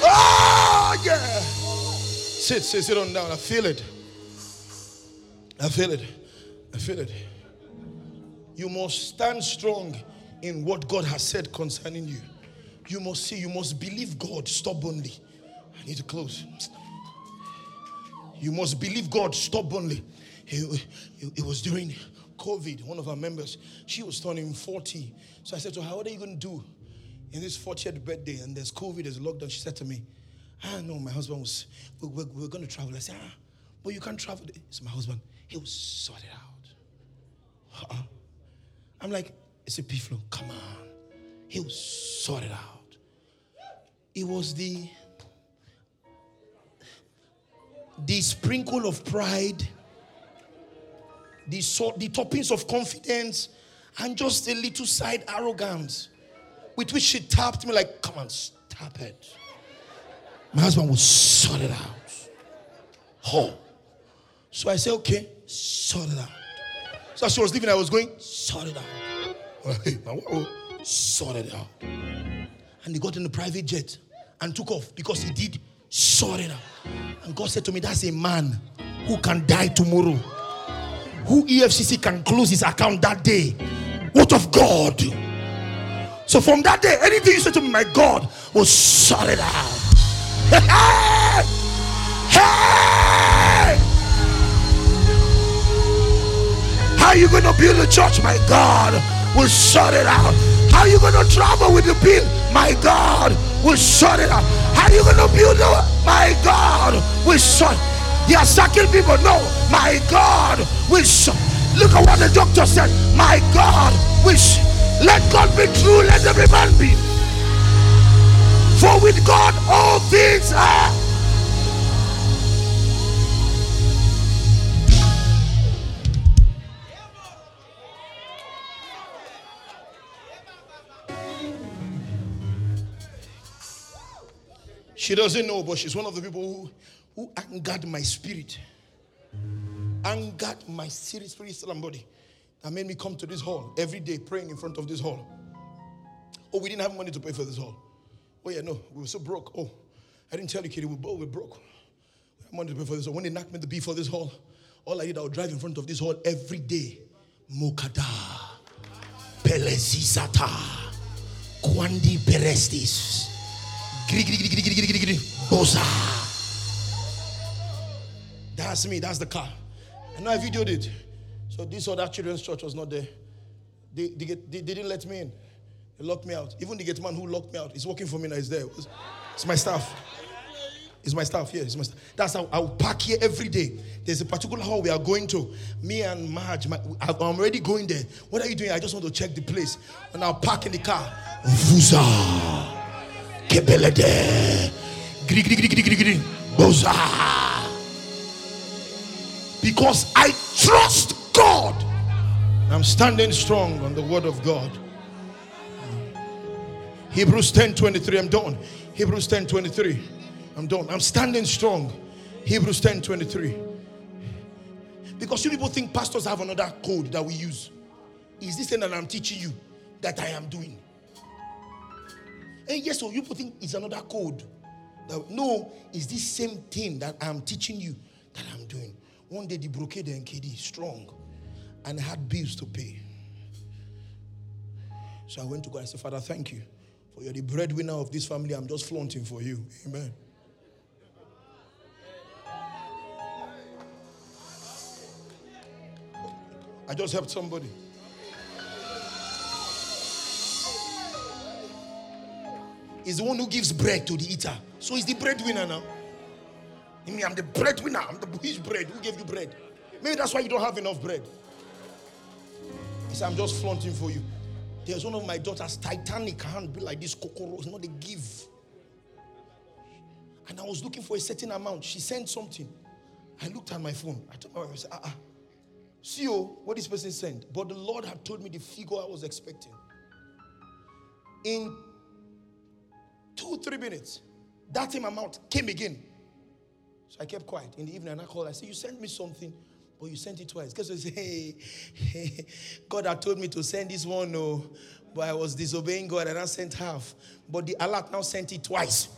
[0.06, 1.18] Oh, yeah.
[1.40, 3.30] Sit, sit, sit on down.
[3.30, 3.82] I feel it.
[5.60, 6.00] I feel it.
[6.74, 7.10] I feel it.
[8.54, 9.96] You must stand strong
[10.42, 12.20] in what God has said concerning you.
[12.88, 15.12] You must see, you must believe God stubbornly.
[15.80, 16.44] I need to close.
[18.38, 20.04] You must believe God stubbornly.
[20.46, 20.86] It,
[21.18, 21.94] it, it was during
[22.38, 25.14] COVID, one of our members, she was turning 40.
[25.42, 26.62] So I said to her, What are you going to do
[27.32, 28.38] in this 40th birthday?
[28.38, 29.50] And there's COVID, there's lockdown.
[29.50, 30.02] She said to me,
[30.62, 31.66] Ah, no, my husband was,
[32.00, 32.94] we're, we're, we're going to travel.
[32.94, 33.32] I said, Ah,
[33.82, 34.46] but you can't travel.
[34.54, 35.20] It's my husband.
[35.48, 37.90] He will sort it out.
[37.90, 38.02] Uh-uh.
[39.04, 39.32] I'm like,
[39.66, 40.18] It's a P Flo.
[40.30, 40.88] Come on.
[41.46, 42.96] He'll sort it out.
[44.14, 44.88] It was the
[48.06, 49.62] the sprinkle of pride,
[51.46, 53.50] the, so, the toppings of confidence,
[53.98, 56.08] and just a little side arrogance
[56.74, 59.32] with which she tapped me like, come on, stop it.
[60.52, 62.28] My husband would sort it out.
[63.32, 63.54] Oh.
[64.50, 66.43] So I said, okay, sort it out.
[67.14, 69.80] So she was leaving, I was going, sort it out.
[69.84, 69.98] Hey,
[70.82, 71.66] sort it out.
[71.80, 73.96] And he got in the private jet
[74.40, 75.58] and took off because he did
[75.88, 76.92] sort it out.
[77.24, 78.60] And God said to me, That's a man
[79.06, 80.12] who can die tomorrow.
[81.26, 83.50] Who EFCC can close his account that day.
[84.12, 85.00] What of God?
[86.26, 88.30] So from that day, anything you say to me, my God
[88.68, 89.84] sort it out.
[92.30, 92.93] hey!
[97.04, 98.22] How you going to build a church?
[98.22, 98.96] My God
[99.36, 100.32] will sort it out.
[100.72, 102.24] How you going to travel with the bill?
[102.50, 104.42] My God will sort it out.
[104.72, 105.84] How you going to build it?
[106.08, 106.94] My God
[107.26, 107.76] will sort
[108.26, 109.20] They are sucking people.
[109.20, 109.36] No,
[109.70, 111.36] my God will sort.
[111.76, 112.88] Look at what the doctor said.
[113.14, 113.92] My God
[114.24, 114.40] will
[115.04, 116.08] Let God be true.
[116.08, 116.96] Let every man be.
[118.80, 121.03] For with God all things are.
[135.04, 136.70] She doesn't know, but she's one of the people who,
[137.14, 138.58] who angered my spirit.
[140.02, 142.06] Angered my spirit, spirit, somebody.
[142.62, 145.26] That made me come to this hall every day praying in front of this hall.
[146.50, 147.76] Oh, we didn't have money to pay for this hall.
[148.46, 149.52] Oh, yeah, no, we were so broke.
[149.58, 149.70] Oh,
[150.32, 151.58] I didn't tell you, Kitty, we both were oh, broke.
[152.38, 153.12] We had money to pay for this hall.
[153.12, 154.32] When they knocked me the beef for this hall,
[154.86, 157.00] all I did, I would drive in front of this hall every day.
[157.54, 158.08] Mokada,
[159.42, 160.48] Pelezizata,
[161.62, 163.33] Kwandi Perestis.
[165.48, 165.82] Bosa.
[168.56, 168.98] That's me.
[168.98, 169.48] That's the car.
[170.16, 170.90] And I videoed it.
[171.48, 173.06] So this other children's church was not there.
[173.94, 175.32] They, they, get, they, they, didn't let me in.
[175.98, 176.54] They locked me out.
[176.60, 178.36] Even the gate man who locked me out is working for me now.
[178.36, 178.64] Is there.
[178.64, 178.88] It's,
[179.34, 179.94] it's my staff.
[181.04, 181.52] It's my staff.
[181.52, 181.98] Yeah, it's my staff.
[182.16, 183.78] That's how I will park here every day.
[184.04, 185.52] There's a particular hall we are going to.
[185.82, 188.02] Me and Marge, my, I'm already going there.
[188.30, 188.72] What are you doing?
[188.72, 189.78] I just want to check the place.
[190.12, 191.12] And I'll park in the car.
[191.44, 192.83] Vuza.
[193.54, 194.72] Kebelede.
[196.56, 196.92] Boza.
[199.62, 201.74] Because I trust God.
[202.72, 204.70] I'm standing strong on the word of God.
[207.12, 208.18] Hebrews 10 23.
[208.18, 208.58] I'm done.
[208.92, 210.02] Hebrews 10 23.
[210.56, 210.88] I'm done.
[210.90, 211.92] I'm standing strong
[212.44, 213.56] Hebrews 10 23.
[215.20, 217.70] Because you people think pastors have another code that we use.
[218.40, 219.52] Is this thing that I'm teaching you
[220.00, 220.80] that I am doing?
[222.68, 224.42] And yes, so you think it's another code.
[225.28, 227.94] No, it's this same thing that I'm teaching you
[228.32, 228.96] that I'm doing.
[229.28, 231.10] One day the brocade and KD strong
[231.84, 233.00] and had bills to pay.
[235.26, 236.62] So I went to God and said, Father, thank you.
[237.14, 238.54] For you're the breadwinner of this family.
[238.54, 239.64] I'm just flaunting for you.
[239.86, 240.12] Amen.
[246.88, 247.68] I just helped somebody.
[253.04, 254.56] He's the one who gives bread to the eater.
[254.78, 255.82] So he's the breadwinner now.
[257.06, 258.00] I mean, I'm the breadwinner.
[258.00, 258.86] I'm the which bread?
[258.86, 259.54] Who gave you bread?
[260.02, 261.22] Maybe that's why you don't have enough bread.
[263.08, 264.22] He said, I'm just flaunting for you.
[264.86, 267.56] There's one of my daughters, Titanic hand, be like this kokoro.
[267.58, 268.26] It's not a give.
[270.48, 271.84] And I was looking for a certain amount.
[271.84, 272.68] She sent something.
[273.40, 274.22] I looked at my phone.
[274.32, 275.14] I told my wife, I said, ah, ah.
[276.02, 277.50] See oh, what this person sent.
[277.52, 279.72] But the Lord had told me the figure I was expecting.
[281.44, 281.74] In
[283.36, 284.20] two, three minutes,
[284.72, 286.02] that same amount came again.
[287.08, 287.74] So I kept quiet.
[287.76, 288.48] In the evening, I called.
[288.48, 289.52] I said, You sent me something,
[290.00, 290.72] but you sent it twice.
[290.72, 291.56] Because I said, hey,
[292.88, 294.70] God had told me to send this one, no,
[295.14, 297.14] but I was disobeying God and I sent half.
[297.48, 299.08] But the Allah now sent it twice.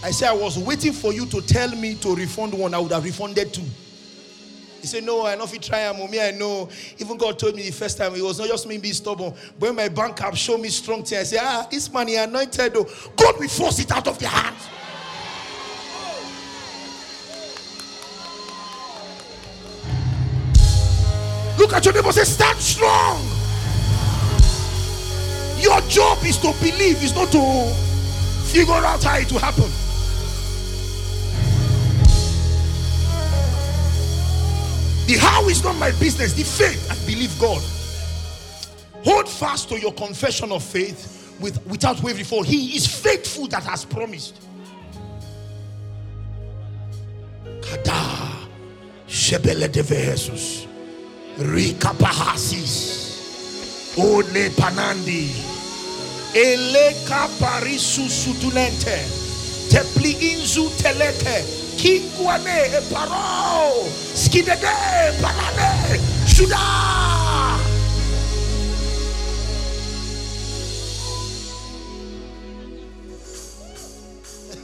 [0.00, 2.72] I said, I was waiting for you to tell me to refund one.
[2.72, 3.64] I would have refunded two.
[4.80, 6.68] He said, No, I know if you try, I'm me, I know.
[6.98, 9.32] Even God told me the first time, it was not just me being stubborn.
[9.58, 12.74] But when my bank app showed me strong thing, I said, Ah, this money anointed,
[12.74, 12.88] though.
[13.16, 14.68] God will force it out of their hands.
[21.58, 23.20] Look at your neighbor, say, Stand strong.
[25.60, 27.74] Your job is to believe, it's not to
[28.52, 29.87] figure out how it will happen.
[35.08, 36.34] The how is not my business.
[36.34, 37.62] The faith, I believe God.
[39.04, 43.64] Hold fast to your confession of faith with, without wavering, for He is faithful that
[43.64, 44.36] has promised.
[47.62, 48.36] Kada
[49.08, 50.66] Shebele de Jesus.
[51.38, 53.96] Rika Pahasis.
[53.96, 55.30] One Panandi.
[56.34, 58.98] Eleka Parisu Sutulente.
[59.70, 61.67] Tepli Inzu Telete.
[61.78, 66.58] Kingwane Paro Skidede Palane Shuda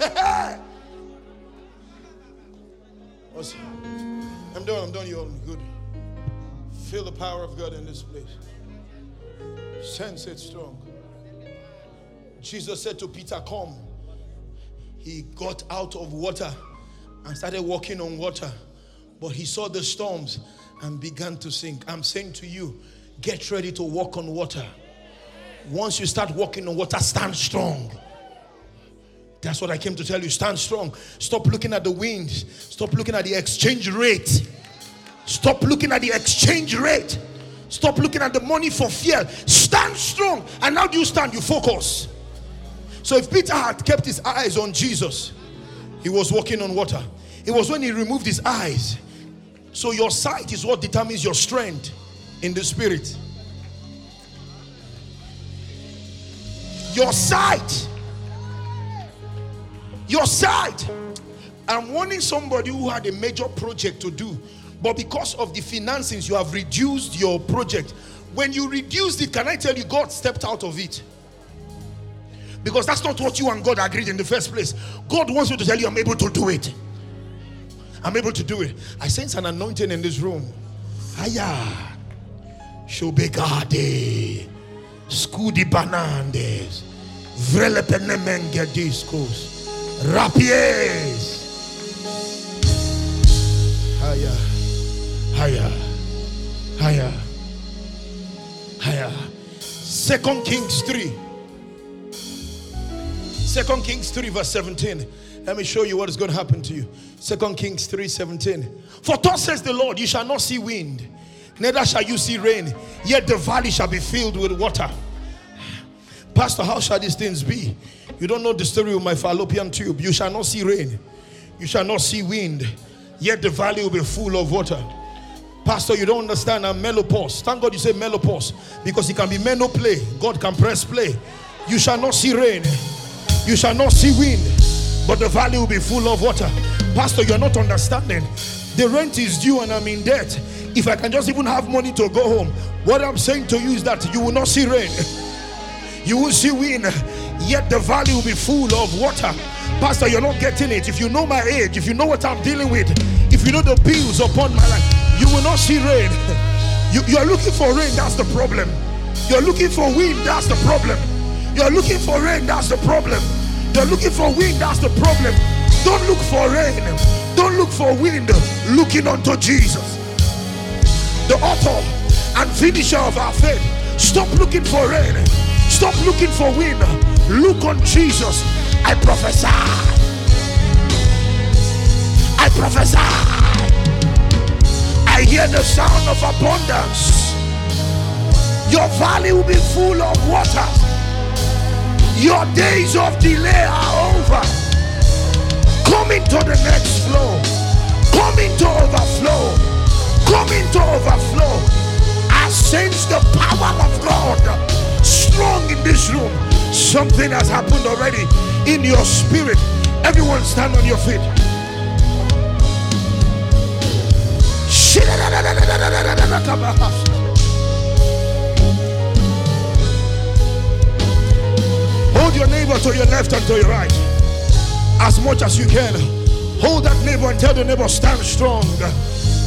[4.57, 5.61] I'm done, I'm done, you all good.
[6.87, 8.25] Feel the power of God in this place.
[9.83, 10.81] Sense it strong.
[12.41, 13.75] Jesus said to Peter, Come.
[14.99, 16.51] He got out of water
[17.25, 18.51] and started walking on water.
[19.21, 20.41] But he saw the storms
[20.83, 21.85] and began to sink.
[21.89, 22.81] I'm saying to you,
[23.21, 24.67] get ready to walk on water.
[25.71, 27.91] Once you start walking on water, stand strong.
[29.41, 30.31] That's what I came to tell you.
[30.31, 30.95] Stand strong.
[31.19, 32.45] Stop looking at the winds.
[32.51, 34.49] Stop looking at the exchange rate.
[35.27, 37.19] Stop looking at the exchange rate.
[37.69, 39.27] Stop looking at the money for fear.
[39.47, 40.47] Stand strong.
[40.63, 41.35] And now do you stand?
[41.35, 42.09] You focus.
[43.03, 45.33] So if Peter had kept his eyes on Jesus,
[46.05, 47.03] he was walking on water.
[47.45, 48.99] It was when he removed his eyes.
[49.73, 51.91] So your sight is what determines your strength
[52.43, 53.17] in the spirit.
[56.93, 57.89] Your sight.
[60.07, 60.89] Your sight.
[61.67, 64.39] I'm warning somebody who had a major project to do,
[64.83, 67.93] but because of the financings, you have reduced your project.
[68.35, 71.03] When you reduced it, can I tell you, God stepped out of it?
[72.65, 74.75] Because that's not what you and God agreed in the first place.
[75.09, 76.73] God wants you to tell you, I'm able to do it.
[78.03, 78.75] I'm able to do it.
[79.01, 80.51] I sense an anointing in this room.
[81.21, 81.67] Aya.
[82.87, 84.49] Shobegade.
[85.09, 86.83] Scudi banandes.
[87.37, 89.69] Vrelepenemenge discos.
[90.13, 91.45] Rapies.
[94.01, 94.33] Haya.
[95.37, 95.71] Haya.
[96.81, 97.13] Haya.
[98.81, 99.11] Haya.
[99.61, 101.24] Second Kings 3.
[103.45, 105.07] Second Kings 3, verse 17.
[105.45, 106.89] Let me show you what is going to happen to you.
[107.21, 108.83] Second Kings 3 17.
[109.03, 111.07] For thus says the Lord, you shall not see wind,
[111.61, 112.75] neither shall you see rain,
[113.05, 114.91] yet the valley shall be filled with water.
[116.35, 117.77] Pastor, how shall these things be?
[118.19, 120.01] You don't know the story of my fallopian tube.
[120.01, 120.99] You shall not see rain,
[121.61, 122.67] you shall not see wind,
[123.21, 124.83] yet the valley will be full of water.
[125.65, 126.67] Pastor, you don't understand.
[126.67, 127.41] I'm menopause.
[127.41, 128.53] Thank God you say menopause
[128.85, 130.05] because it can be play.
[130.21, 131.17] God can press play
[131.67, 132.63] You shall not see rain,
[133.47, 134.43] you shall not see wind,
[135.07, 136.51] but the valley will be full of water.
[136.95, 138.23] Pastor, you're not understanding.
[138.77, 140.39] The rent is due and I'm in debt.
[140.75, 142.49] If I can just even have money to go home,
[142.85, 144.91] what I'm saying to you is that you will not see rain,
[146.05, 146.85] you will see wind,
[147.41, 149.33] yet the valley will be full of water.
[149.81, 150.89] Pastor, you're not getting it.
[150.89, 152.91] If you know my age, if you know what I'm dealing with,
[153.33, 156.11] if you know the bills upon my life, you will not see rain.
[156.95, 158.71] You, you're looking for rain, that's the problem.
[159.29, 160.97] You're looking for wind, that's the problem.
[161.55, 163.23] You're looking for rain, that's the problem.
[163.75, 165.35] You're looking for wind, that's the problem.
[165.85, 166.83] Don't look for rain,
[167.37, 168.31] don't look for wind,
[168.71, 169.97] looking unto Jesus,
[171.29, 171.81] the author
[172.41, 173.63] and finisher of our faith.
[174.01, 175.15] Stop looking for rain,
[175.69, 176.81] stop looking for wind,
[177.31, 178.43] look on Jesus.
[178.85, 179.47] I prophesy.
[182.37, 182.99] I prophesy.
[185.09, 187.33] I hear the sound of abundance.
[188.71, 190.84] Your valley will be full of water.
[192.17, 194.43] Your days of delay are over.
[195.85, 197.41] Come into the next flow.
[198.13, 199.55] Come into overflow.
[200.27, 201.55] Come into overflow.
[202.31, 206.31] I sense the power of God strong in this room.
[206.73, 208.23] Something has happened already
[208.71, 209.59] in your spirit.
[210.05, 211.21] Everyone stand on your feet.
[222.25, 223.93] Hold your neighbor to your left and to your right
[225.03, 225.93] as much as you can.
[226.59, 228.65] Hold that neighbor and tell the neighbor, stand strong.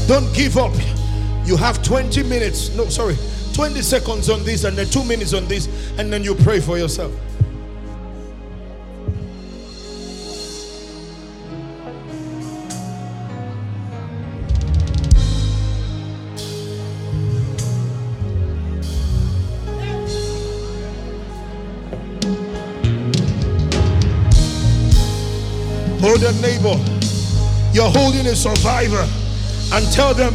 [0.05, 0.71] Don't give up.
[1.43, 3.17] You have 20 minutes, no, sorry,
[3.55, 5.67] 20 seconds on this and then two minutes on this,
[5.97, 7.11] and then you pray for yourself.
[26.41, 26.77] Neighbor.
[27.73, 29.05] You're holding a survivor
[29.73, 30.33] and tell them,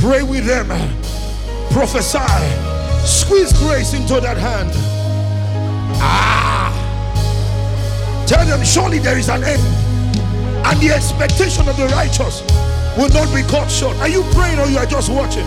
[0.00, 0.68] pray with them,
[1.70, 2.18] prophesy,
[3.06, 4.70] squeeze grace into that hand.
[6.00, 6.72] Ah,
[8.26, 9.62] tell them, surely there is an end,
[10.66, 12.42] and the expectation of the righteous
[12.96, 13.96] will not be cut short.
[13.98, 15.46] Are you praying or you are just watching?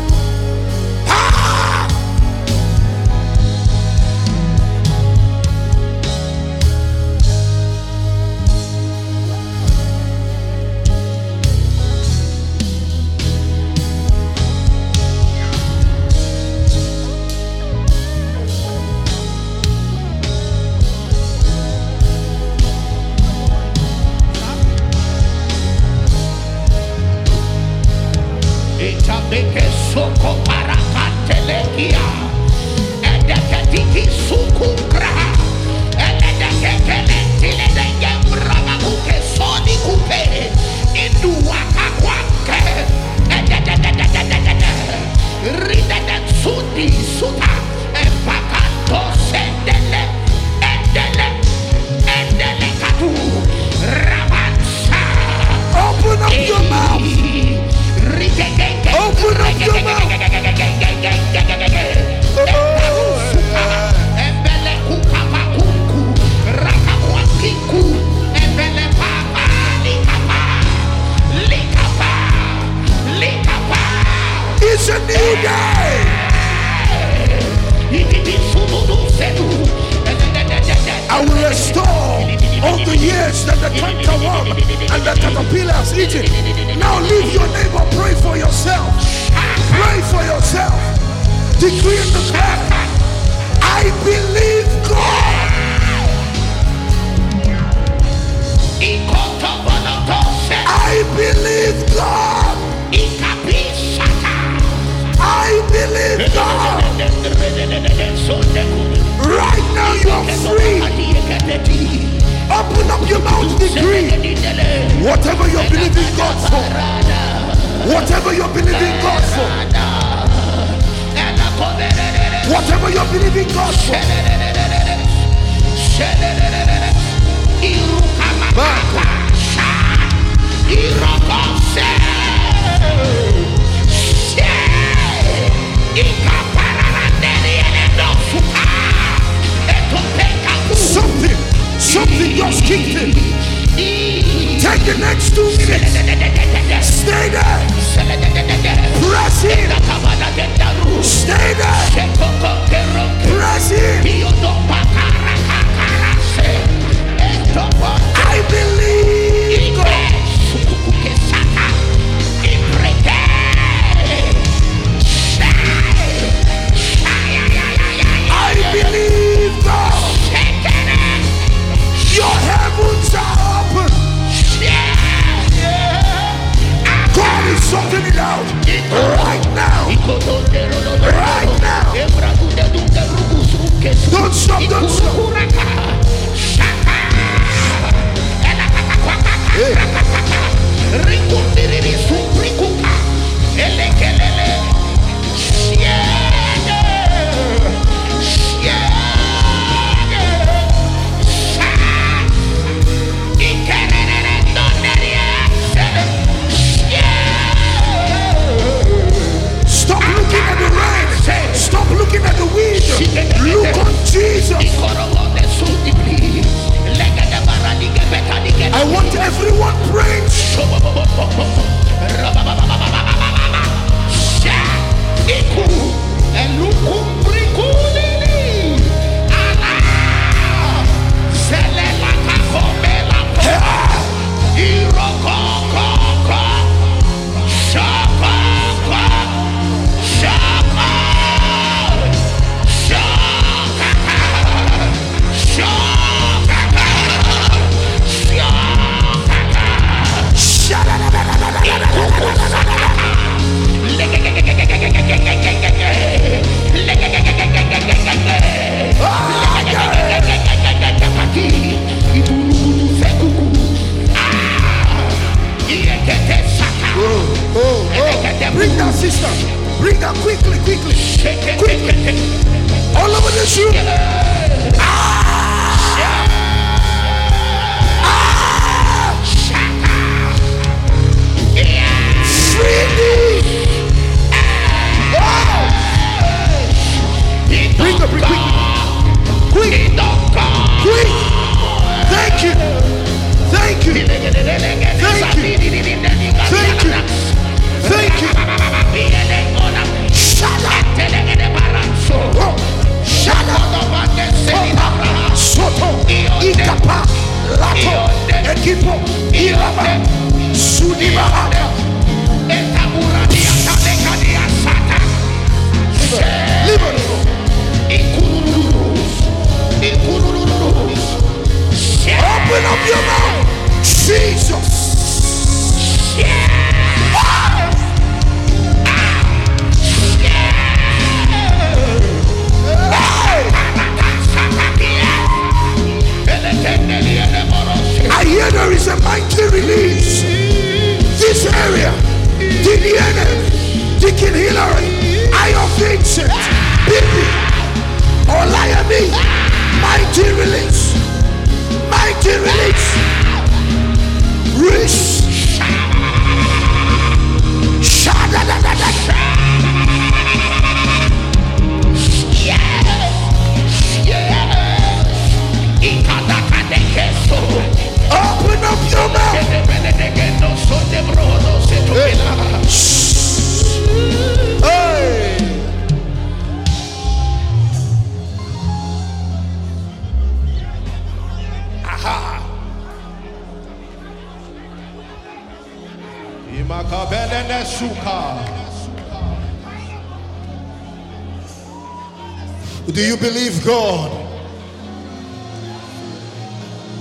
[392.96, 394.10] Do you believe God?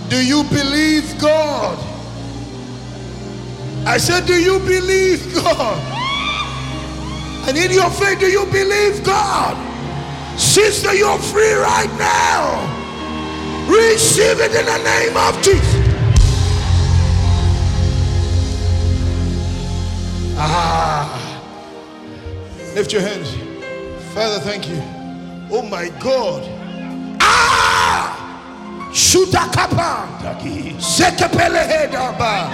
[0.08, 1.78] Do you believe God?
[3.86, 5.78] I said, Do you believe God?
[7.46, 9.56] And in your faith, do you believe God?
[10.36, 12.70] Sister, you're free right now.
[13.68, 15.74] Receive it in the name of Jesus.
[20.36, 21.20] Ah.
[22.74, 23.32] Lift your hands.
[24.12, 24.93] Father, thank you.
[25.56, 26.42] Oh my God.
[27.20, 28.90] Ah!
[28.92, 30.02] Shutakapa.
[30.80, 32.50] Sekepelehedaba.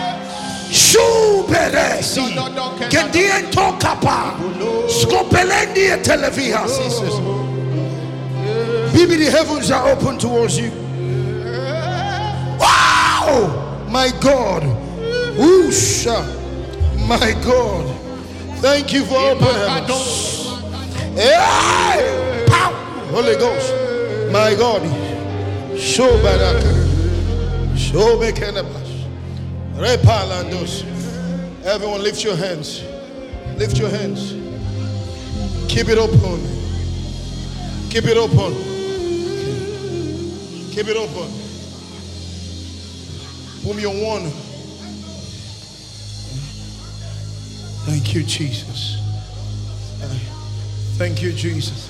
[0.69, 2.37] Shuberesi.
[2.91, 4.37] Gediento kapa.
[4.87, 6.61] Skopelendie televia.
[8.93, 10.71] Bibi, the heavens are open towards you.
[12.61, 13.87] Wow!
[13.89, 14.63] My God.
[15.41, 16.21] Oosha.
[17.09, 17.97] My God.
[18.61, 20.61] Thank you for open heavens.
[21.17, 22.40] Hey!
[23.11, 23.73] Holy Ghost.
[24.33, 24.83] My God.
[25.77, 27.77] Show baraka.
[27.77, 29.05] Show bekenabash.
[29.75, 30.85] Repalandos.
[31.65, 32.85] Everyone lift your hands.
[33.57, 34.35] Lift your hands.
[35.69, 36.41] Keep it open.
[37.91, 38.55] Keep it open.
[40.71, 41.29] Keep it open.
[43.65, 44.33] Whom you want.
[47.87, 48.99] Thank you, Jesus.
[50.97, 51.90] Thank you, Jesus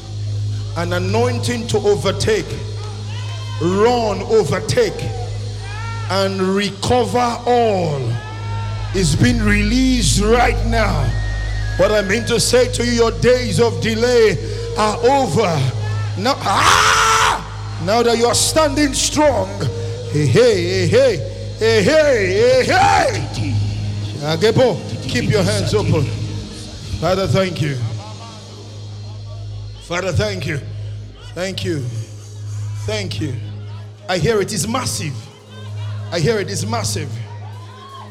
[0.77, 2.47] an anointing to overtake,
[3.61, 5.01] run, overtake,
[6.11, 8.01] and recover all
[8.95, 11.09] is being released right now.
[11.77, 14.37] What I mean to say to you, your days of delay
[14.77, 15.73] are over.
[16.19, 19.49] Now, ah, now that you are standing strong,
[20.13, 21.17] hey, hey, hey,
[21.59, 24.27] hey, hey, hey, hey.
[25.09, 26.05] Keep your hands open.
[27.01, 27.77] Father, thank you.
[29.91, 30.61] Father, thank you.
[31.35, 31.81] Thank you.
[32.87, 33.35] Thank you.
[34.09, 35.13] I hear it is massive.
[36.13, 37.11] I hear it is massive.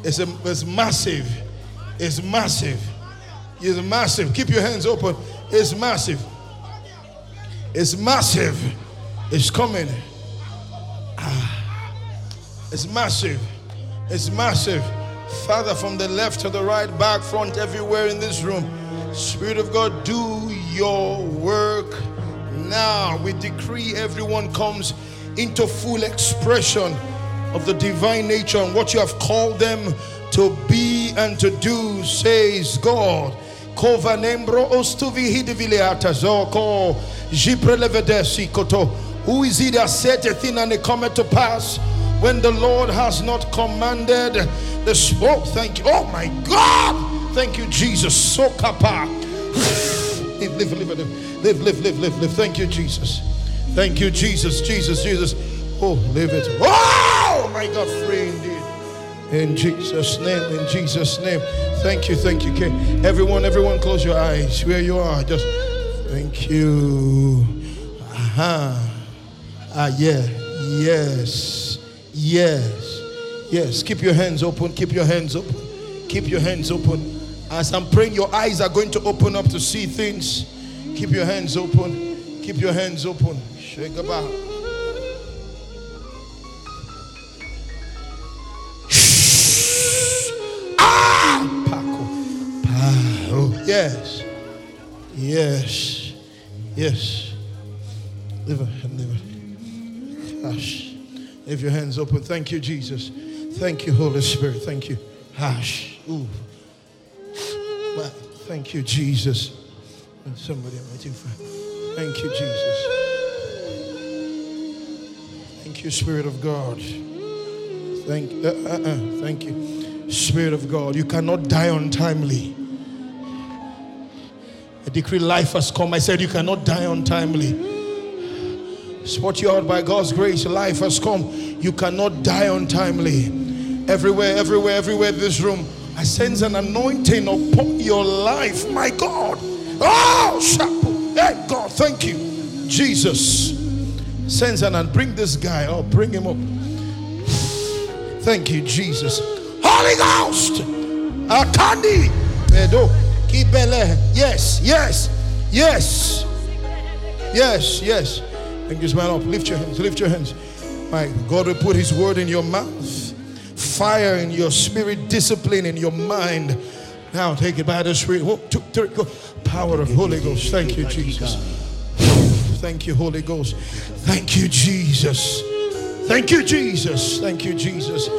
[0.03, 1.25] It's, a, it's massive.
[1.97, 2.85] It's massive.
[3.61, 4.33] It's massive.
[4.33, 5.15] Keep your hands open.
[5.51, 6.21] It's massive.
[7.73, 8.61] It's massive.
[9.31, 9.87] It's coming.
[11.17, 11.93] Ah.
[12.73, 13.39] It's massive.
[14.09, 14.83] It's massive.
[15.47, 18.69] Father, from the left to the right, back, front, everywhere in this room.
[19.13, 20.48] Spirit of God, do
[20.79, 21.93] your work
[22.55, 23.17] now.
[23.21, 24.93] We decree everyone comes
[25.35, 26.95] into full expression
[27.53, 29.93] of the divine nature and what you have called them
[30.31, 33.33] to be and to do, says God.
[39.25, 41.77] Who is he that said a thing and it cometh to pass
[42.21, 44.47] when the Lord has not commanded
[44.85, 45.45] the smoke?
[45.47, 45.85] Thank you.
[45.87, 47.35] Oh my God.
[47.35, 48.15] Thank you, Jesus.
[48.15, 49.98] So kapa.
[50.39, 52.31] Live, live, live, live, live, live, live, live, live.
[52.33, 53.21] Thank you, Jesus.
[53.75, 55.35] Thank you, Jesus, Jesus, Jesus.
[55.81, 56.47] Oh, live it.
[56.61, 58.59] Oh my God, free indeed.
[59.31, 61.39] In Jesus' name, in Jesus' name.
[61.83, 62.51] Thank you, thank you.
[62.53, 62.71] Okay.
[63.05, 64.65] Everyone, everyone, close your eyes.
[64.65, 65.45] Where you are, just
[66.07, 67.45] thank you.
[68.11, 68.91] Aha.
[69.75, 70.25] Ah, yeah.
[70.79, 71.77] Yes.
[72.13, 73.01] Yes.
[73.51, 73.83] Yes.
[73.83, 74.73] Keep your hands open.
[74.73, 75.55] Keep your hands open.
[76.07, 77.18] Keep your hands open.
[77.51, 80.45] As I'm praying, your eyes are going to open up to see things.
[80.95, 82.41] Keep your hands open.
[82.43, 83.41] Keep your hands open.
[90.77, 91.47] Ah!
[93.31, 94.23] Oh, yes.
[95.15, 96.13] Yes.
[96.75, 97.33] Yes.
[100.43, 100.93] Hush.
[101.45, 102.21] Leave your hands open.
[102.21, 103.11] Thank you, Jesus.
[103.57, 104.61] Thank you, Holy Spirit.
[104.63, 104.97] Thank you.
[105.35, 105.99] Hush.
[106.09, 106.27] Ooh.
[108.49, 109.51] Thank you, Jesus.
[110.35, 111.27] Somebody I'm waiting for.
[111.95, 113.09] Thank you, Jesus.
[115.63, 116.81] Thank you, Spirit of God.
[118.07, 120.95] Thank, uh, uh, uh, thank you, Spirit of God.
[120.95, 122.55] You cannot die untimely.
[124.85, 125.93] I decree life has come.
[125.93, 127.53] I said you cannot die untimely.
[129.05, 130.45] Spot you out by God's grace.
[130.45, 131.31] Life has come.
[131.59, 133.25] You cannot die untimely.
[133.87, 135.67] Everywhere, everywhere, everywhere, this room.
[135.99, 139.37] I sense an anointing upon your life, my God.
[139.81, 141.13] Oh, Shapo.
[141.13, 142.15] Hey, God, thank you.
[142.69, 143.49] Jesus.
[144.33, 145.65] Sends and bring this guy.
[145.65, 146.37] Oh, bring him up.
[148.21, 149.19] Thank you, Jesus.
[149.61, 150.61] Holy Ghost.
[151.27, 152.09] Akandi.
[154.15, 155.09] Yes, yes,
[155.51, 156.25] yes.
[157.33, 158.21] Yes, yes.
[158.67, 159.25] Bring this man up.
[159.25, 159.81] Lift your hands.
[159.81, 160.33] Lift your hands.
[160.91, 162.98] My God will put his word in your mouth
[163.79, 166.57] fire in your spirit, discipline in your mind.
[167.13, 168.23] Now take it by the Spirit.
[168.23, 169.07] Go.
[169.45, 170.51] Power of Holy Ghost.
[170.51, 171.35] Thank you, Jesus.
[172.59, 173.55] Thank you, Holy Ghost.
[174.05, 175.41] Thank you, Jesus.
[176.09, 177.21] Thank you, Jesus.
[177.21, 178.09] Thank you, Jesus.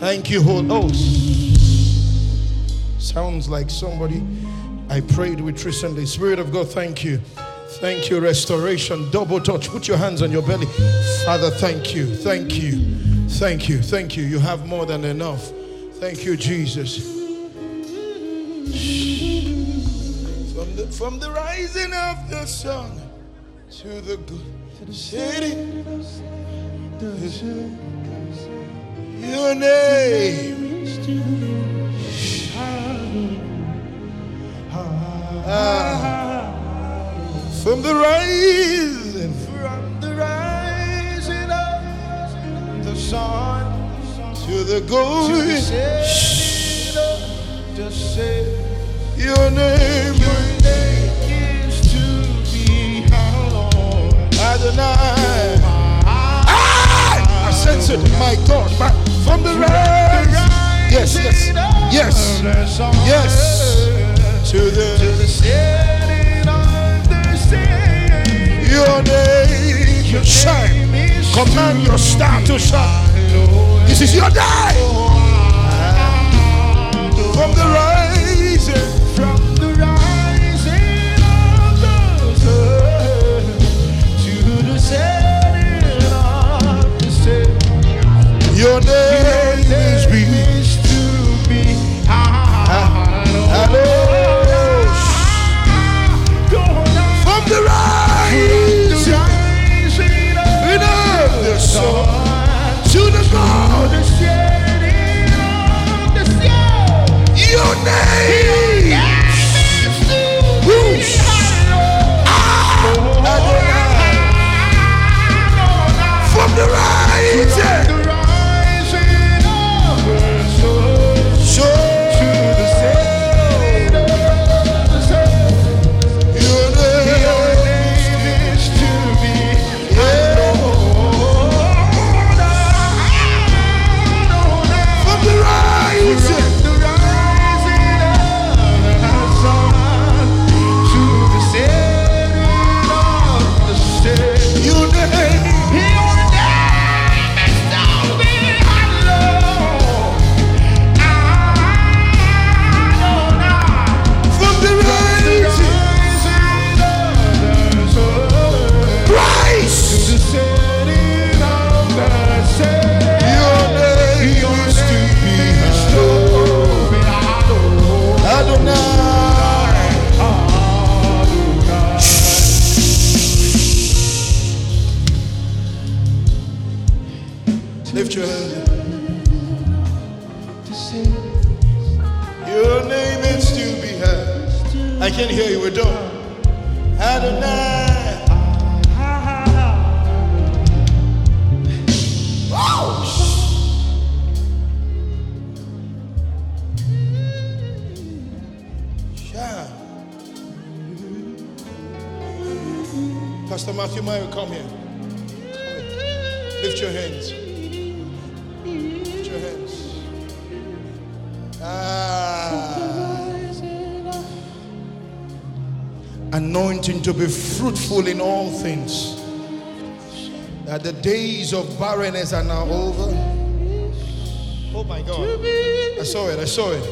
[0.00, 1.60] Thank you, Holy Ghost.
[2.98, 4.22] Sounds like somebody
[4.88, 6.06] I prayed with recently.
[6.06, 7.18] Spirit of God, thank you.
[7.82, 9.68] Thank you, restoration, double touch.
[9.68, 10.66] Put your hands on your belly.
[11.26, 12.06] Father, thank you.
[12.06, 13.13] Thank you.
[13.38, 13.82] Thank you.
[13.82, 14.22] Thank you.
[14.22, 15.52] You have more than enough.
[15.94, 16.98] Thank you, Jesus.
[20.54, 23.00] From the, from the rising of the sun
[23.78, 25.56] to the good city,
[29.20, 30.64] your name.
[35.46, 36.50] Ah,
[37.62, 39.03] from the rising,
[43.14, 45.46] sun to the going,
[47.76, 48.42] just say
[49.16, 50.14] your name.
[50.24, 51.12] Your name
[51.62, 52.04] is to
[52.52, 54.14] be hallowed.
[54.34, 55.60] Adonai.
[56.06, 58.90] I sense it, my God, my,
[59.24, 60.34] from the rise.
[60.90, 61.38] Yes, yes,
[61.92, 62.40] yes,
[63.06, 63.32] yes.
[64.50, 68.66] To the, to the setting of the sun.
[68.74, 70.83] Your name, your shine.
[71.34, 73.12] Command your star to shine.
[73.88, 74.74] This is your day.
[77.34, 81.96] From the rising, from the rising of the
[82.38, 83.42] sun
[84.22, 88.56] to the setting of the sun.
[88.56, 89.43] Your name
[221.44, 223.10] days of barrenness are now over.
[224.74, 225.40] Oh my God.
[226.00, 226.38] I saw it.
[226.38, 226.82] I saw it.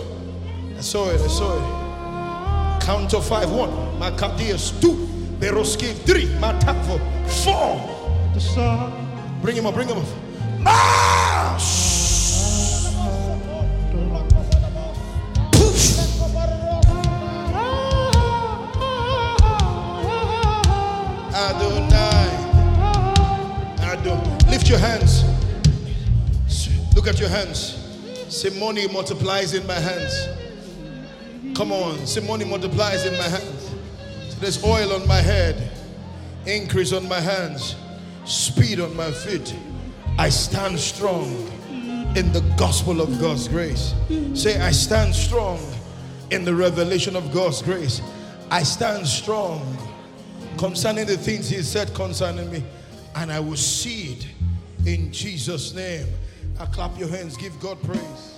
[0.76, 1.20] I saw it.
[1.20, 2.82] I saw it.
[2.82, 3.50] Count to five.
[3.50, 3.70] One.
[3.98, 4.78] My Macadias.
[4.80, 5.08] Two.
[5.40, 5.94] Beroski.
[6.04, 6.26] Three.
[6.38, 7.00] Matafo.
[7.42, 7.80] Four.
[9.40, 9.74] Bring him up.
[9.74, 10.21] Bring him up.
[27.22, 27.78] Your hands.
[28.28, 30.28] Say, money multiplies in my hands.
[31.56, 32.04] Come on.
[32.04, 33.70] Say, money multiplies in my hands.
[34.40, 35.70] There's oil on my head,
[36.46, 37.76] increase on my hands,
[38.24, 39.54] speed on my feet.
[40.18, 41.30] I stand strong
[42.16, 43.94] in the gospel of God's grace.
[44.34, 45.60] Say, I stand strong
[46.32, 48.02] in the revelation of God's grace.
[48.50, 49.76] I stand strong
[50.58, 52.64] concerning the things He said concerning me,
[53.14, 54.26] and I will see it
[54.84, 56.08] in Jesus' name.
[56.58, 58.31] Now clap your hands, give God praise.